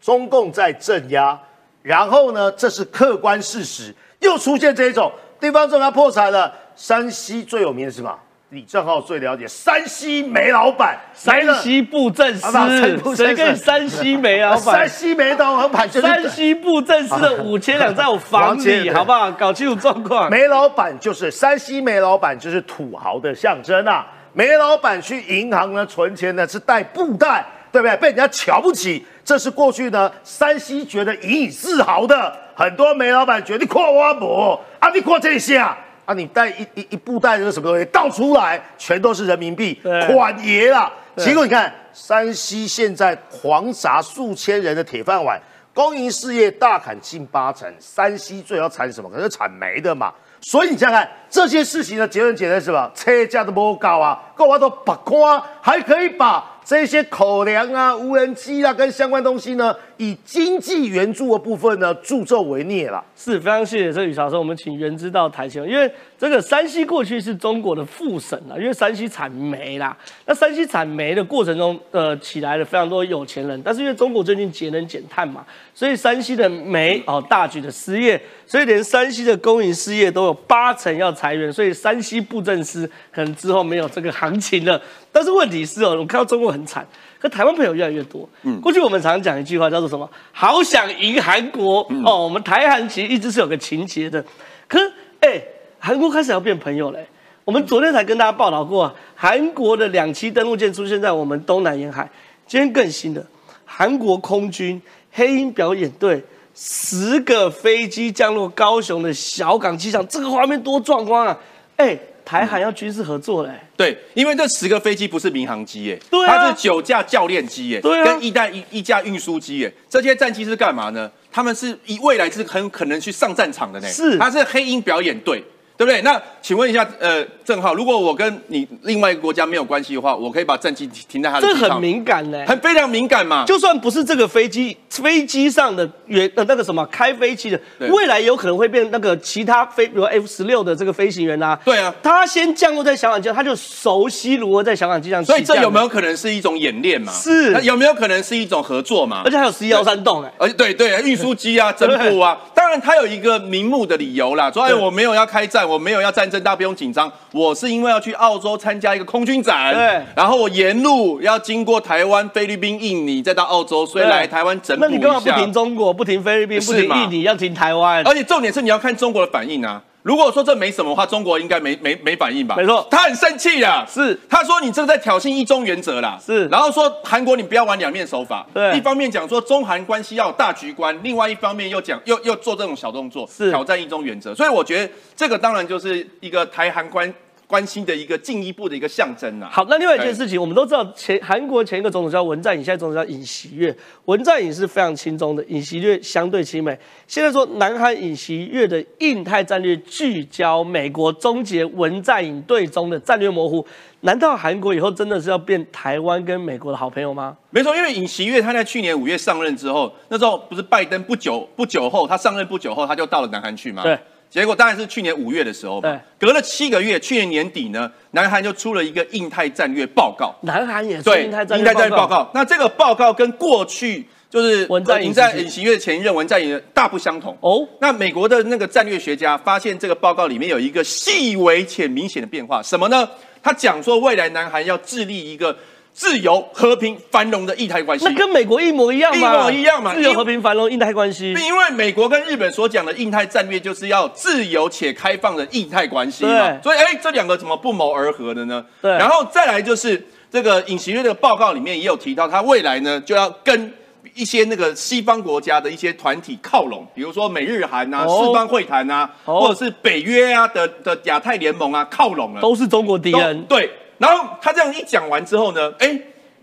[0.00, 1.40] 中共在镇压，
[1.80, 5.10] 然后呢，这是客观事实，又出现这一种
[5.40, 6.54] 地方政要破产了。
[6.76, 8.18] 山西最有名的是什么？
[8.52, 14.60] 李正浩最了解山西煤老板，山西布政司，谁跟山西煤老板？
[14.76, 19.30] 山西煤老板就是山西布政司的五千两在我房里，好不好？
[19.30, 20.28] 搞清楚状况。
[20.28, 24.06] 煤老板就是山西煤老板，就是土豪的象征啊！
[24.34, 27.96] 煤老板去银行呢存钱呢是带布袋，对不对？
[27.96, 32.30] 被人家瞧不起，这是过去呢山西觉得引以自豪的。
[32.54, 34.90] 很多煤老板觉得你夸我不啊？
[34.94, 35.78] 你夸这些啊？
[36.12, 40.92] 啊，你带一一一布袋的什么东西倒出来，全都是人民币，款爷啦。
[41.16, 45.40] 结果你看，山西现在狂砸数千人的铁饭碗，
[45.74, 47.72] 公营事业大砍近八成。
[47.80, 49.10] 山西最要产什么？
[49.10, 50.12] 可是产煤的嘛。
[50.42, 52.90] 所以你想想看，这些事情的结论简单是吧？
[52.94, 56.50] 车价都不高啊，够我都不夸，还可以把。
[56.64, 63.00] 这些口粮啊、无人机啊，跟相关东西呢，以经济援助的部分呢，助纣为虐了。
[63.16, 65.88] 是非常谢谢这宇潮说，我们请袁知道台前，因为
[66.18, 69.96] 这个山西过去是中国的副省啊，因为山西产煤啦。
[70.26, 84.82] 那山西产煤的过程中，呃，起来了非常多有钱人，但是因为中国最近节能减碳嘛，所以山西的煤哦大举的失业，所以连山西的公营事业都有八成要裁员，所以山西布政司可能之后没有这个行情了。
[85.12, 86.84] 但是问题是哦，我看到中国很惨，
[87.22, 88.28] 可台湾朋友越来越多。
[88.42, 90.10] 嗯，过去我们常常讲一句话叫做什么？
[90.32, 92.24] 好想赢韩国哦。
[92.24, 94.24] 我们台韩其实一直是有个情节的，
[94.66, 95.40] 可是哎，
[95.78, 97.06] 韩国开始要变朋友嘞。
[97.44, 102.10] 我们昨天才跟大家报道过，韩国的两栖登陆舰出现在我们东南沿海。
[102.44, 103.24] 今天更新的，
[103.64, 104.82] 韩国空军
[105.12, 106.20] 黑鹰表演队
[106.56, 111.38] 十个飞机降落高雄的小港机场，这个画面多壮观啊！
[111.76, 111.96] 哎。
[112.24, 121.10] 台海要军事合作嘞，对，因为这十个飞机不是民航机耶，对它是九架教练机耶，对跟一代一一架运输机耶，这些战机是干嘛呢？
[121.30, 125.42] 他们是以未来是很可能去上战场的呢，是，它是黑鹰表演队。
[125.76, 126.00] 对不对？
[126.02, 133.44] 那请问一下，呃，郑浩，如果我跟你另外一个国家没有关系的话，我可以把战机停在他的这很敏感呢，很非常敏感嘛。
[133.46, 141.58] 就算不是这个飞机，飞机上的原呃那个什么开飞机的，未来有可能会变那个其他飞，比如 F 十六的这个飞行员啊。
[141.64, 145.24] 对啊，他先降落在小港机场，他就熟悉如何在小港机场。
[145.24, 147.12] 所以这有没有可能是一种演练嘛？
[147.12, 147.50] 是。
[147.50, 149.22] 那有没有可能是一种合作嘛？
[149.24, 156.42] 而且还有 C 幺三栋哎，而且对对，运输机啊， 侦部啊，当然他有一个明目的理由啦，说哎我没有要开战，我没有要战争。
[156.42, 164.90] 大家不用紧张，我是因为要去澳洲参加一个空军展，对，然后我沿路要经过台湾、菲律宾、印尼，再到澳洲，所以来台湾整补一下。
[164.90, 168.02] 那你干嘛不停中国，不停菲律宾，不停印尼，要停台湾？
[168.06, 169.82] 而且重点是你要看中国的反应啊。
[170.02, 172.56] 如果说这没什么话，中国应该没没没反应吧？
[172.56, 173.86] 没错，他很生气呀。
[173.88, 176.18] 是，他说你这在挑衅一中原则啦。
[176.20, 178.46] 是，然后说韩国你不要玩两面手法。
[178.52, 184.34] 对，一方面讲说中韩关系要有大局观，另外一方面又讲又又做这种小动作，是挑战一中原则。
[184.34, 187.12] 所以我觉得这个当然就是一个台韩关。
[187.52, 189.50] 关心的一个进一步的一个象征啊。
[189.52, 193.76] 好，那另外一件事情，我们都知道前韩国前一个总统叫文在寅，现在总统叫尹锡悦。
[194.06, 196.78] 文在寅是非常亲中的，尹锡悦相对亲美。
[197.06, 203.62] 现在说南韩尹锡悦的印太战略聚焦美国，终结文在寅对中的战略模糊。
[204.00, 207.36] 难道韩国以后真的是要变台湾跟美国的好朋友吗？
[207.50, 213.82] 没错，因为尹锡悦他在去年五月上任之后，那时候不是拜登不久不久后，他上任不久后他就到了南韩去吗？
[213.82, 213.98] 对。
[214.32, 220.34] 结果当然是去年五月的时候嘛，隔了七个月，去年年底呢，南韩就出了一个印太战略报告。
[220.40, 222.30] 南韩也是印太战略报告。
[222.32, 227.68] 那这个报告跟过去就是文在寅在尹锡悦前任文在寅大不相同哦。
[227.78, 233.06] 那美国的那个战略学家发现这个报告里面有一个细微且明显的变化，什么呢？
[233.42, 235.54] 他讲说未来南韩要致力一个。
[235.94, 239.34] 自由、和平、繁荣的印太关系，那跟美国一模一样吗？
[239.34, 239.94] 一模一样嘛。
[239.94, 241.34] 自由、和平、繁荣、印太关系。
[241.34, 246.58] 因为美国跟日本所讲的印太战略，就是要自由且开放的印太关系嘛。
[246.62, 248.64] 所以，哎，这两个怎么不谋而合的呢？
[248.80, 248.90] 对。
[248.92, 253.72] 然后再来就是这个尹锡悦的报告里面也有提到，他未来呢就要跟
[254.14, 263.42] 一些那个西方国家的一些团体靠拢，比如说美日韩啊、四方会谈啊，或者是北约啊的的亚太联盟啊靠拢了，都是中国敌人。
[263.44, 263.70] 对。
[264.02, 265.96] 然后他这样一讲完之后呢，哎，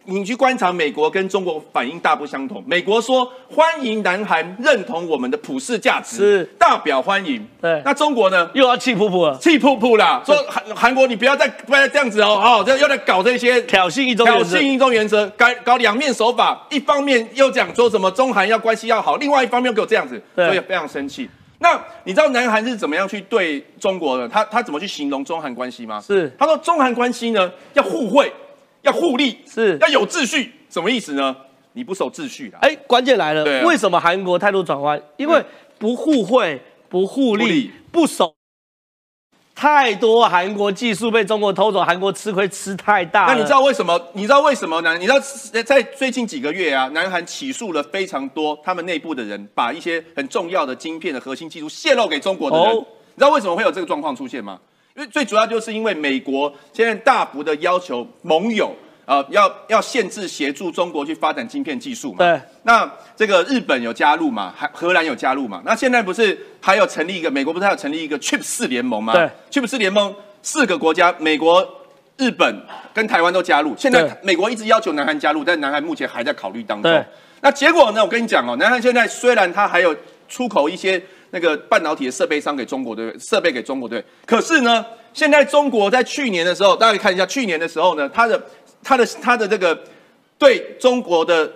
[0.06, 2.63] 你去观察美国跟中国反应大不相同。
[2.65, 7.45] 美国说欢迎南韩认同我们的普世价值，是大表欢迎。
[7.62, 8.50] 对，那中国呢？
[8.54, 10.24] 又要气噗噗了，气噗噗啦！
[10.26, 16.65] 说韩韩国你不要再不要再这样子哦，哦，这又在搞这些挑衅一中挑衅一中原则，搞搞两面手法。
[16.69, 21.30] 一方面又讲说什么中韩要关系要好，另外一方面又给我这样子，所以非常生气。
[21.60, 24.28] 那你知道南韩是怎么样去对中国的？
[24.28, 26.00] 他他怎么去形容中韩关系吗？
[26.00, 28.32] 是他说中韩关系呢要互惠，
[28.82, 30.54] 要互利，是要有秩序。
[30.69, 31.36] 什么意思呢？
[31.74, 32.60] 你不守秩序啊！
[32.62, 35.02] 哎，关键来了，为什么韩国态度转弯？
[35.17, 35.43] 因为
[35.78, 38.34] 不互惠、不互利、不守。
[39.60, 43.26] 太多韩国技术被中国偷走，韩国吃亏吃太大。
[43.26, 44.02] 那你知道为什么？
[44.13, 44.98] 你知道为什么呢？
[44.98, 45.19] 你知道
[45.65, 52.74] 在最近几个月啊，南韩起诉了非常多他们内部的人，把一些很重要的晶片的核心技术泄露给中国的人。
[52.78, 52.82] 你
[53.17, 54.58] 知道为什么会有这个状况出现吗？
[54.95, 58.74] 因为最主要就是因为美国现在大幅的要求盟友。
[59.10, 62.17] 呃，要要限制协助中国去发展晶片技术嘛？
[62.19, 62.39] 对。
[62.62, 64.54] 那这个日本有加入嘛？
[64.56, 65.63] 还荷兰有加入嘛？
[65.65, 69.13] 那现在不是还有成立一个美国不是还有成立一个 Chip 四联盟吗？
[69.13, 69.28] 对。
[69.50, 71.67] Chip 四联盟四个国家，美国、
[72.17, 73.74] 日本跟台湾都加入。
[73.76, 77.06] 现在美国一直要求南韩加入，但南韩目前还在考虑当中。
[77.41, 78.04] 那结果呢？
[78.04, 79.95] 我跟你讲哦，南韩现在虽然它还有
[80.28, 83.19] 出口一些那个半导体的设备商给中国，对不对？
[83.19, 84.06] 设备给中国，对。
[84.28, 88.39] 可是呢，现在中国在去年的时候，大家可以看一下，去年的时候呢，它的。
[88.84, 89.78] 它的它的这个
[90.38, 91.52] 对中国的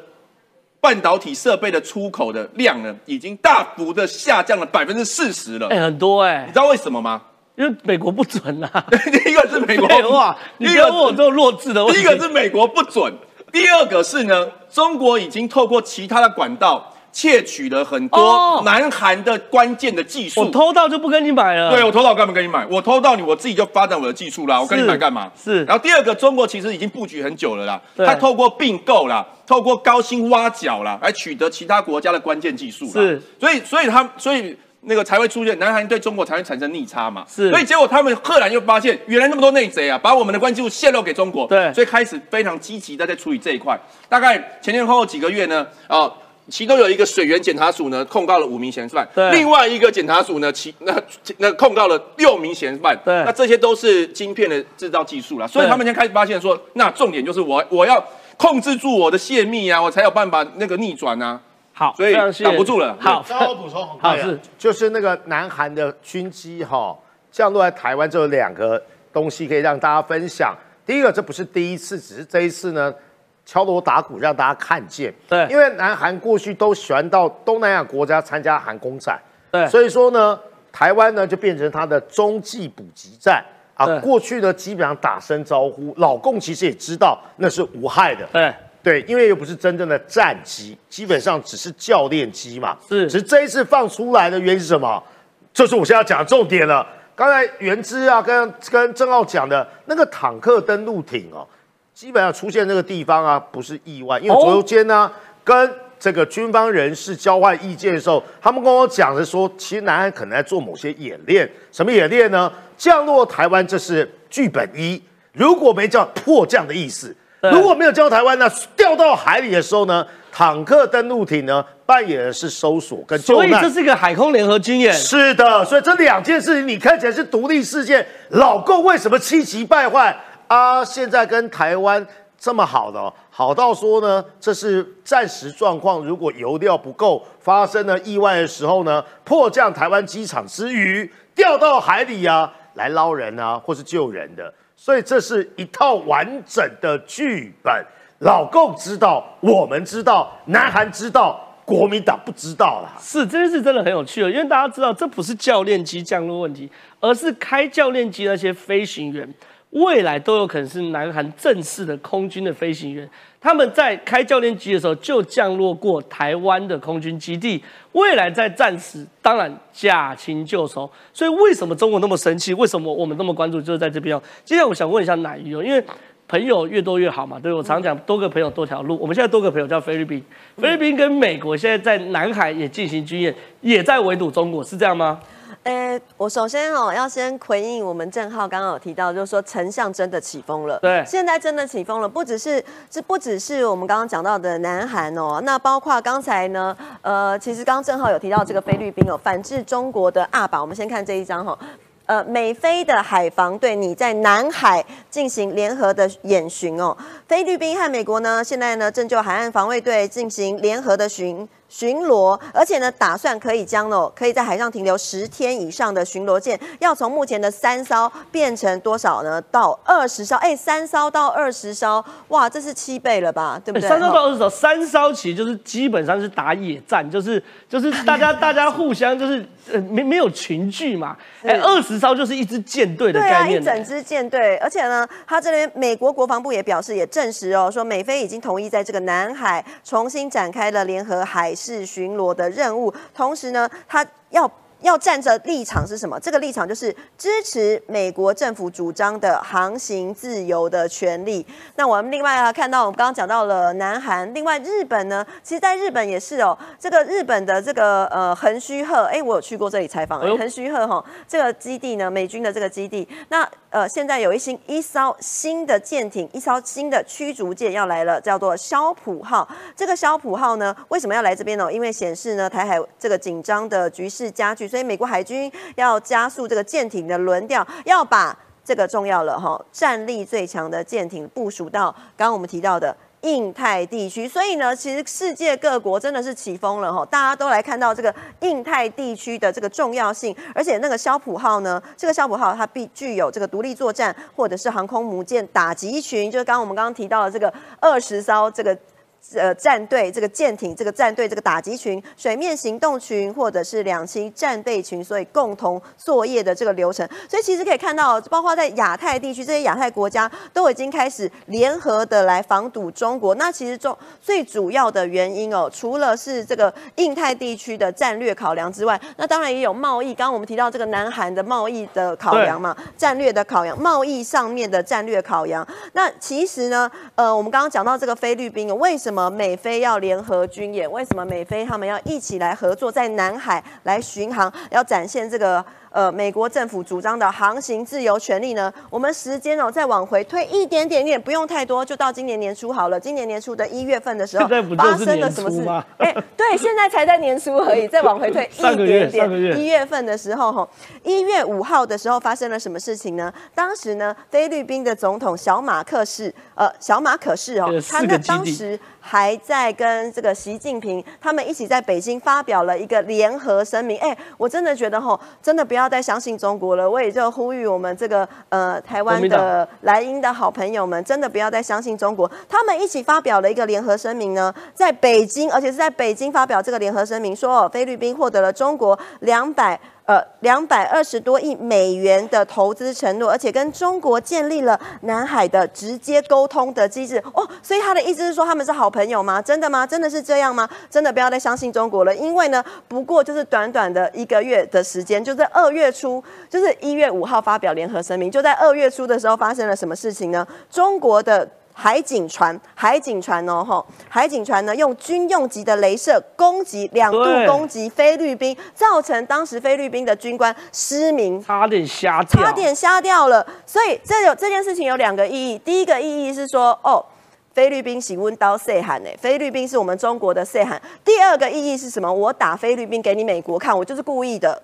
[0.79, 5.67] 半导体设备的出口的量呢，已经大幅的下降了百分之四十了。
[5.69, 7.21] 哎，很多哎，你知道为什么吗？
[7.55, 8.69] 因为美国不准呐。
[8.91, 12.01] 第一个是美国话，你不要问我这种弱智的问题。
[12.01, 13.13] 第一个是美国不准，
[13.51, 16.92] 第二个是呢，中国已经透过其他的管道。
[17.13, 21.71] 窃取了很多南韩的关键的技术，我偷到就不跟你买了。
[21.71, 22.65] 对，我偷到干嘛跟你买？
[22.65, 24.59] 我偷到你，我自己就发展我的技术啦。
[24.59, 25.31] 我跟你买干嘛？
[25.41, 25.63] 是。
[25.65, 32.87] 然后第二个，中国其实已经布局很久了啦，他透过并购啦，透过高薪挖角啦，来取得其他国家的关键技术。
[32.87, 33.21] 是。
[33.39, 37.23] 所以，所以他，所以那个才会出现南韩对中国才会产生逆差嘛。
[37.29, 37.51] 是。
[37.51, 41.45] 所以结果他们赫然又发现，原来那么多内贼啊，把我们的关键技术泄露给中国。
[41.45, 41.71] 对。
[41.73, 43.79] 所以开始非常积极的在处理这一块。
[44.09, 46.11] 大概前前后后几个月呢，啊。
[46.49, 50.93] 其中有一个水源检查署呢，控告了五名嫌犯；另外一个检查署呢，其那
[51.37, 52.97] 那控告了六名嫌犯。
[53.05, 55.47] 对，那这些都是晶片的制造技术了。
[55.47, 58.03] 所以他们先开始发现说，那重点就是我我要
[58.37, 61.39] 控制住我的泄密啊，我才有办法那个逆转啊。
[61.71, 62.95] 好，所以挡不住了。
[62.99, 63.87] 好，稍后补充。
[63.99, 66.93] 好是，就是那个南韩的军机哈
[67.31, 70.53] 降落在台湾，就有两个东西可以让大家分享。
[70.85, 72.93] 第一个，这不是第一次，只是这一次呢。
[73.45, 79.19] 敲锣打鼓让大家看见，对，因为南韩过去都喜欢到东南亚国家参加韩公展，
[79.51, 80.39] 对，所以说呢，
[80.71, 83.43] 台湾呢就变成它的中继补给站
[83.75, 83.85] 啊。
[83.99, 92.77] 过去呢基本上打声招呼，老共其实也知道那是无害的，对对，因为又不是真正的战机，基本上只是教练机嘛。
[92.87, 95.01] 是，只是这一次放出来的原因是什么？
[95.53, 96.85] 就是我现在要讲的重点了。
[97.15, 101.47] 刚才原之啊跟跟郑浩讲的那个坦克登陆艇哦。
[102.03, 105.09] 基本上出现这个地方啊，不是意外，因为昨天呢，
[105.41, 112.51] 跟这个军方人士交换意见的时候，他们跟我讲的说，其实南韩可能在做某些演练，什么演练呢？
[112.77, 123.49] 降落台湾这是剧本一，如果没叫迫降的意思，如果没有叫台湾呢，掉到海里的时候呢，坦克登陆艇呢扮演的是搜索跟救难。
[123.49, 124.91] 所以这是一个海空联合军演。
[124.91, 130.13] 是的，所以这两件事情你看起来是独立事件，老共为什么气急败坏
[130.47, 130.83] 啊？
[130.83, 132.05] 现在跟台湾
[132.37, 136.03] 这么好的，好到说呢，这是暂时状况。
[136.03, 144.53] 如果油料不够，发生了意外的时候呢，迫降台湾机场之余，掉到海里啊，来捞人啊，或是救人的。
[144.75, 147.73] 所以这是一套完整的剧本。
[148.19, 152.97] 老共知道，我们知道，南韩知道，国民党不知道啦。
[152.97, 156.69] 是这件事真的很有趣哦，因为大家知道，这不是教练机降落问题，
[157.01, 159.27] 而是开教练机那些飞行员。
[159.73, 163.09] 未来都有可能是南韩正式的空军的飞行员，
[163.41, 167.63] 他们在开教练机的时候就降落过台湾的空军基地。
[167.93, 170.89] 未来在战时，当然驾轻就熟。
[171.11, 172.53] 所以为什么中国那么生气？
[172.53, 173.59] 为什么我们那么关注？
[173.59, 174.21] 就是在这边哦。
[174.45, 175.83] 接下来我想问一下奶鱼哦，因为
[176.27, 178.95] 朋友越多越好嘛，对我常讲多个朋友多条路。
[178.99, 180.23] 我们现在多个朋友叫菲律宾，
[180.57, 185.19] 菲律宾跟美国现在在南海也进行军演，也在围堵中国，是这样吗？
[185.63, 190.77] 诶，我首先哦要先回应我们郑浩刚刚有提到，就是说丞相真的起风了。
[190.79, 201.57] 对，现在真的起风了，不只是这不只是我们刚刚讲到的南韩哦，那包括刚才呢，呃，其实刚刚郑浩有提到这个菲律宾哦，反制中国的阿宝，我们先看这一张哈，
[202.07, 211.47] 呃，美菲的海防队你在南海进行联合的演巡哦，菲律宾和美国呢现在呢正就海岸防卫队进行联合的巡。
[211.75, 219.41] 巡逻，而且呢，打算可以将哦，可以在海上停留十天以上的巡逻舰，要从目前的三艘变成多少呢？
[219.49, 220.35] 到二十艘。
[220.35, 223.59] 哎，三艘到二十艘，哇，这是七倍了吧？
[223.65, 223.89] 对不对？
[223.89, 231.17] 三艘到二十艘，三艘其实就是基本上是打野战，就是就是大家 大家互相就是呃没没有群聚嘛。
[231.41, 233.63] 哎，二十艘就是一支舰队的概念。
[233.63, 234.57] 对啊，一整支舰队。
[234.57, 241.51] 而且呢，他这边美国国防部也表示，也证实哦，说美菲已经同意在这个南海重新展开了联合海。
[241.63, 244.51] 是巡逻的任务，同时呢，他要。
[244.83, 246.19] 要站着立场是什么？
[246.19, 251.45] 这个立场就是支持美国政府主张的航行自由的权利。
[251.77, 256.57] 那我们另外啊看到，我们刚刚讲到了南韩，另外日本呢，其实在日本也是哦。
[256.77, 260.19] 这个日本的这个呃横须贺，哎，我有去过这里采访。
[260.37, 269.47] 横须贺哈，这个基地呢，美军的这个基地，那呃现在有一新一艘新的舰艇，一艘新的驱逐舰要来了，叫做肖普号。
[269.77, 271.71] 这个肖普号呢，为什么要来这边呢？
[271.71, 274.69] 因为显示呢台海这个紧张的局势加剧。
[274.73, 284.27] 所以美国海军要加速这个舰艇的轮调，要把这个重要了哈，战力最强的舰艇部署到刚刚我们提到的印太地区。
[284.27, 290.35] 所以呢，其实世界各国真的是起风了哈，大家都来看到这个印太地区的这个重要性。
[290.55, 298.75] 而且那个肖普号呢，这个肖普号它必具有这个独立作战或者是航空母舰打击群，就是刚刚我们刚刚提到的这个二十艘这个。
[299.35, 307.07] 呃，战队这个舰艇，这个战队这个打击群、水面行动群，或者是两栖战备群，所以共同作业的这个流程。
[307.29, 313.33] 所以其实可以看到，包括在亚太地区，这些亚太国家都已经开始联合的来防堵中国。
[313.35, 320.13] 那其实中最主要的原因哦，除了是这个印太地区的战略考量之外，那当然也有贸易。
[320.13, 325.65] 刚刚我们提到这个南韩的贸易的考量嘛，战略的考量，贸易上面的战略考量。
[325.93, 329.12] 那其实呢，呃，我们刚刚讲到这个菲律宾，为什么？
[329.13, 330.91] 什么美菲要联合军演？
[330.91, 335.63] 为什么美菲他们要一起来合作，在南海来巡航，要展现这个？
[335.93, 338.73] 呃，美国政府主张的航行自由权利呢？
[338.89, 342.99] 我们时间哦再往回推一点点点，不用太多，就到今年年初好了。
[342.99, 345.63] 今年年初的一月份的时候，发生了什么事？
[345.99, 347.87] 哎，对，现在才在年初而已。
[347.87, 350.67] 再往回推一点点，一月份的时候，哈，
[351.03, 353.31] 一月五号的时候发生了什么事情呢？
[353.53, 363.99] 当时呢，菲律宾的总统小马克士，呃，小马可是哦，他那当时还在跟这个习近平他们一起在北京发表了一个联合声明。
[363.99, 365.82] 哎，我真的觉得哈，真的不要。
[365.83, 372.31] 不要再相信中国了，我也就呼吁我们这个呃台湾的莱茵的好朋友们，真的不要再相信中国。
[372.47, 379.77] 他们一起发表了一个联合声明呢，在北京，而且是在北京发表这个联合声明，说菲律宾获得了中国两百。
[380.05, 389.41] 呃，两百二十多亿美元的投资承诺，而且跟中国建立了南海的直接沟通的机制哦，所以他的意思是说他们是好朋友吗？
[389.41, 389.87] 真的吗？
[389.87, 390.69] 真的是这样吗？
[390.89, 400.45] 真的不要再相信中国了，因为呢，不过就是短短的一个月的时间，就在二月初，就是一月五号发表联合声明，就在二月初的时候发生了什么事情呢？
[400.69, 401.49] 中国的。
[401.73, 413.45] 海警船，海警船哦，吼，海警船呢用军用级的镭射攻击，两度攻击菲律宾，造成当时菲律宾的军官失明，差点瞎掉，差点瞎掉了。
[413.65, 417.03] 所以这有这件事情有两个意义，第一个意义是说，哦。
[417.53, 419.09] 菲律宾喜温刀 say 喊呢？
[419.19, 420.81] 菲律宾是我们中国的 say 喊。
[421.05, 422.11] 第二个意义是什么？
[422.11, 424.59] 我打菲律宾给你美国看，我就是故意的。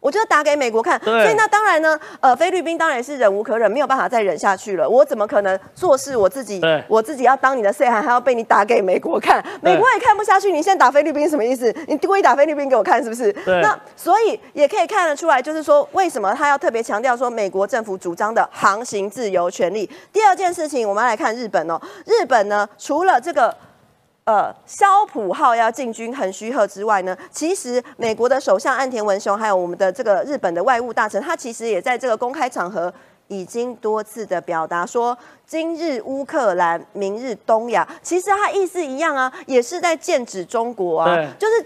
[0.00, 4.88] 我就打给美国看，所以那当然呢，呃，菲律宾当然是忍无可忍，没有办法再忍下去了。
[4.88, 9.44] 我怎么可能做事我自己，我自己要当你的 C 还还要被你打给美国看？
[9.60, 10.52] 美国也看不下去。
[10.52, 11.74] 你现在打菲律宾什么意思？
[11.88, 13.34] 你故意打菲律宾给我看是不是？
[13.46, 19.90] 那所以也可以看得出来，就是说为什么他要特别强调说美国政府主张的航行自由权利。
[20.12, 23.54] 第二件事情，我们来看日本哦，日本呢除了这个。
[24.28, 32.92] 呃，肖普号要进军横须贺之外呢，其实美国的首相岸田文雄，还有我们的这个日本的外务大臣，他其实也在这个公开场合
[33.28, 35.16] 已经多次的表达说，
[35.46, 41.64] 今日乌克兰，明日东亚，其实他意思一样啊，也是在剑指中国啊，就是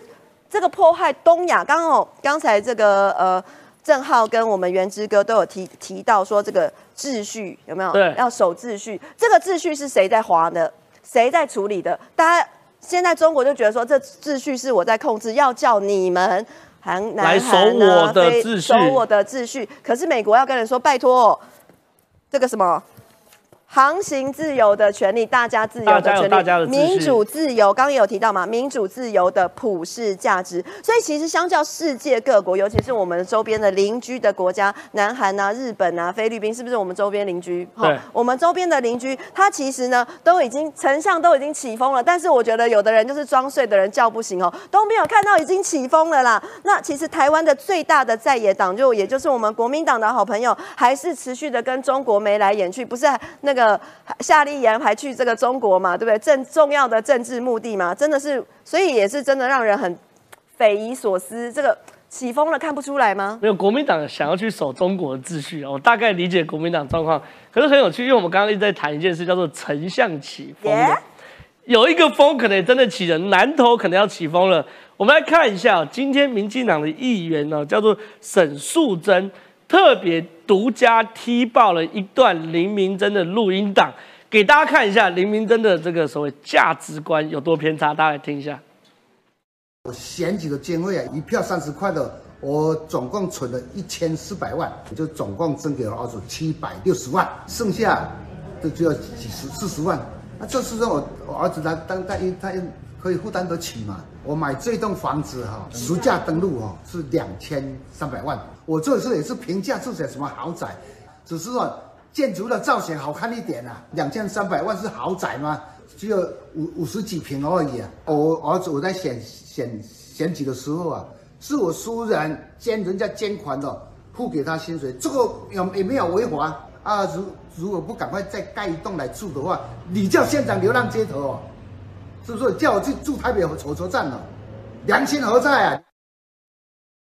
[0.48, 1.64] 这个迫害东亚。
[1.64, 3.42] 刚好刚才这个呃
[3.82, 7.90] 郑浩跟我们原之哥都有提提到说，这个秩序有没有？
[7.90, 10.72] 对，要守秩序，这个秩序是谁在划的？
[11.02, 11.98] 谁在处理的？
[12.16, 12.48] 大家
[12.80, 16.44] 现在中国就觉得说，这秩序是我在控制，要叫你们
[16.80, 19.68] 韩来守我的秩序，守我的秩序。
[19.82, 21.38] 可是美国要跟人说，拜托，
[22.30, 22.82] 这个什么？
[23.74, 26.30] 航行自由的权利，大家自由的权
[26.66, 28.44] 利，民主自由，刚刚有提到嘛？
[28.44, 30.62] 民主自由的普世价值。
[30.82, 37.66] 所以其实相较世界各国，尤其是我们周边的邻居的国家，南韩啊、日本啊、菲律宾，是不是我们周边邻居？
[37.80, 46.42] 对，我们周边的邻居，他其实呢都已经丞相都已经起风了，但是我觉得有的人就是装睡的人叫不醒哦，都没有看到已经起风了啦。
[46.64, 53.06] 那其实台湾的最大的在野党，就也就是我们国民党的好朋友，还是持续的跟中国眉来眼去，不是
[53.40, 53.61] 那个。
[53.62, 53.80] 呃，
[54.18, 56.18] 夏立言还去这个中国嘛，对不对？
[56.18, 59.96] 政重要的政治目的嘛，真的是，所以也是真的让人很
[60.56, 61.52] 匪夷所思。
[61.52, 61.76] 这个
[62.08, 63.38] 起风了，看不出来吗？
[63.40, 70.72] 没有，国民党想要去守中国的秩序我大概理解国民党状况，可是很有趣，因为我们刚刚一直在谈一件事，叫做丞相起风
[71.66, 74.66] 有一个风可能真的起了，南投可能要起风了。
[74.96, 79.30] 我们来看一下，今天民进党的议员呢，叫做沈素贞。
[79.72, 83.90] 特别独家踢爆了一段林明珍的录音档，
[84.28, 88.60] 给大家看一下林明珍的这个所谓价值观有多偏差，大家来听一下。
[89.84, 98.06] 我选举的经费啊，一票三十块的，我总共存了一千四百万，就总共赠给了儿子七百六十万，剩下
[98.62, 99.98] 这就只有几十四十万。
[100.38, 102.52] 那这是让我我儿子他当他一他
[103.02, 104.00] 可以负担得起嘛？
[104.22, 108.38] 我买这栋房子哈，实价登录哈是两千三百万。
[108.64, 110.76] 我这次也是平价住宅，什么豪宅，
[111.24, 111.76] 只是说
[112.12, 113.82] 建筑的造型好看一点啊。
[113.90, 115.60] 两千三百万是豪宅吗？
[115.96, 116.18] 只有
[116.54, 117.90] 五五十几平而已啊。
[118.04, 121.04] 我儿子我在选选选举的时候啊，
[121.40, 123.82] 是我私人兼人家捐款的，
[124.12, 127.04] 付给他薪水，这个有有没有违法啊？
[127.16, 127.24] 如
[127.56, 131.40] 如果不赶快再盖一栋来住的话，你叫县长流浪街头哦，
[132.26, 134.20] 是不是叫我去住台北火车站了？
[134.86, 135.78] 良心何在啊？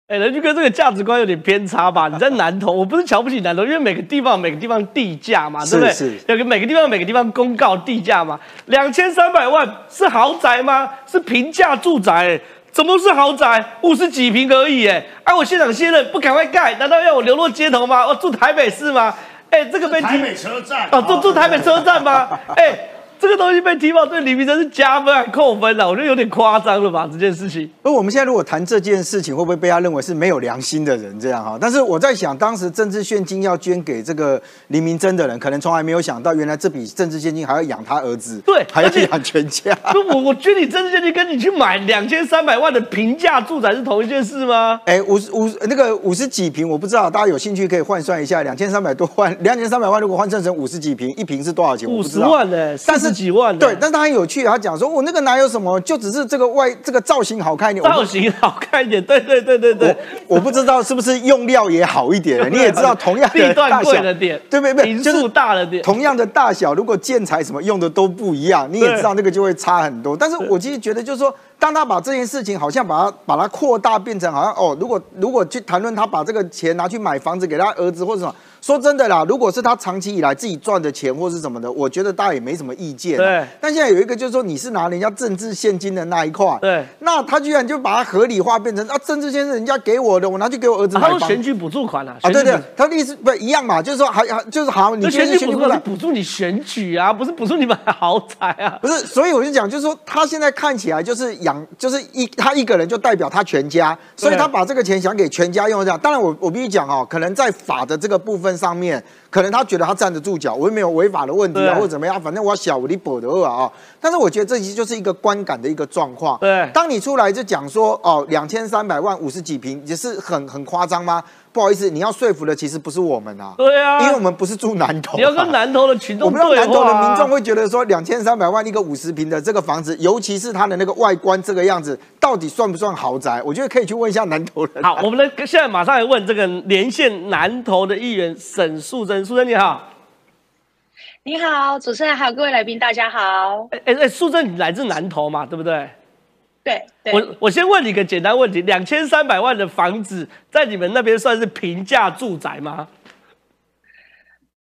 [0.08, 2.08] 哎，人就跟这个价值观有点偏差吧？
[2.12, 6.20] 你在南投，我不是瞧不起南投，因为每个地方每个地方地价嘛，对不对？
[6.28, 8.38] 有个每个地方每个地方公告地价嘛。
[8.66, 10.89] 两千三百万是豪宅吗？
[11.06, 12.39] 是平价住宅？
[12.72, 13.64] 怎么是豪宅？
[13.82, 14.88] 五十几平而已？
[14.88, 18.06] 哎，哎，我现场卸任不赶快盖，难道要我流落街头吗？
[18.06, 19.14] 我住台北市吗？
[19.51, 22.28] 哎，这个被台北车站啊，住住台北车站吗？
[22.58, 22.89] 哎。
[23.24, 25.88] 这个东西被提报，对李明真是加分还扣分的？
[25.88, 27.09] 我觉得有点夸张了吧？
[27.09, 27.69] 这件事情。
[27.82, 31.57] 而我们现在如果谈这件事情，会不会被他认为是没有良心的人这样哈？
[31.59, 39.74] 但是我在想，当时政治现金要捐给这个黎明真的人，可能从来没有想到，原来这笔政治现金还要养他儿子，对，还要养全家。
[40.11, 44.82] 我我捐你政治现金，跟你去买两千三百万的平价住宅是同一件事吗？
[44.84, 51.89] 哎，五十五那个五十几平，我不知道，大家有兴趣可以换算一下，两千三百多万，两千三百万如果换算成五十几平，一平是多少钱？
[51.89, 52.76] 五十万呢？
[52.76, 53.57] 三十几万？
[53.57, 53.93] 对，但。
[53.93, 59.95] 他很有趣，他讲说：“我那个哪有什么，就只是这个外这个造型好看一点，造型好看一点。”对对对对对，
[60.28, 62.41] 我不知道是不是用料也好一点。
[62.51, 64.97] 你也知道，同样的大小 的点，对不对？
[64.97, 70.18] 就是大了点，同样的大小，如果建材什么用的都不一样，你也知道那个就会差很多。
[70.18, 78.34] 但是我其实觉得，就是说，当他把这件事情好像把它把它扩大，变成好像哦，如果如果去谈论他把这个钱拿去买房子给他儿子或者什么。
[78.64, 83.18] 说真的啦，如果是他长期以来自己赚的钱或是什么的，我觉得大家也没什么意见。
[83.18, 83.45] 对。
[83.59, 86.57] 但现在有一个就是说，你是拿人家政治现金的那一块。
[86.61, 86.86] 对。
[86.99, 91.20] 那他居然就把它合理化，变成啊，政治现金人家给我的，我拿去给我儿子买房。
[91.20, 92.16] 他选举补助款啊。
[92.22, 98.80] 啊，对对，他的意思不一样嘛，就是说还还就是好，你选举补助是补助你选举啊，不是补助你买豪宅啊。
[98.82, 101.61] 不是，所以我就讲，就是说他现在看起来就是养。
[101.78, 105.99] 就是一他一个人就代表他全家，所以他把这个钱想给全家用这样。
[105.99, 113.72] 当然我我必须讲哦，可能在法的这个部分上面，可能他觉得他站得住脚，我又没有违法的问题啊，或者怎么样，反正我小我你补的二啊。
[113.99, 116.38] 但是我觉得这其实就是一个观感的一个状况。
[116.39, 121.24] 对，当你出来就讲说哦，两千三百万五十几平，也是很很夸张吗？
[121.54, 133.39] 不好意思，你要说服的其实不是我们啊，对啊，因为我们不是住南投，你要跟南投的群众，我们用南投的民众会觉得说，两千三百万一个五十平的这个房子，尤其是它的那个外观这个样子，到底算不算豪宅？
[133.45, 134.84] 我觉得可以去问一下南投人。
[134.84, 139.89] 好，我们的现在马上来问这个连线南投的议员沈素贞，素贞你好，
[141.24, 143.68] 你好，主持人还有各位来宾，大家好。
[143.70, 145.88] 哎哎哎，素贞你来自南投嘛，对不对？
[146.64, 152.88] 对，我我先问你个简单问题：两千三百万的房子在你们那边算是平价住宅吗？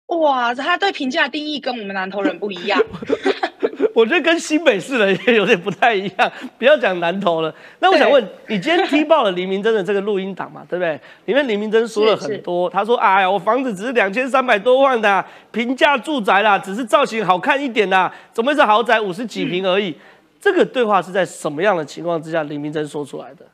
[0.07, 2.81] 哇，他对平价定义跟我们南投人不一样。
[3.93, 6.33] 我觉得跟新北市人也有点不太一样。
[6.59, 10.65] 不要讲南投了，那我想问你，今天踢爆了黎明真的这个录音档嘛？
[10.69, 10.99] 对不对？
[11.27, 19.95] 里面黎明真说了很多，他说：“哎呀，我房子只是两千三百多万的平价住宅啦，只是造型好看一点啦，怎么会是豪宅五十几平而已？”
[20.41, 23.47] 这个对话是在什么样的情况之下，林明珍说出来的？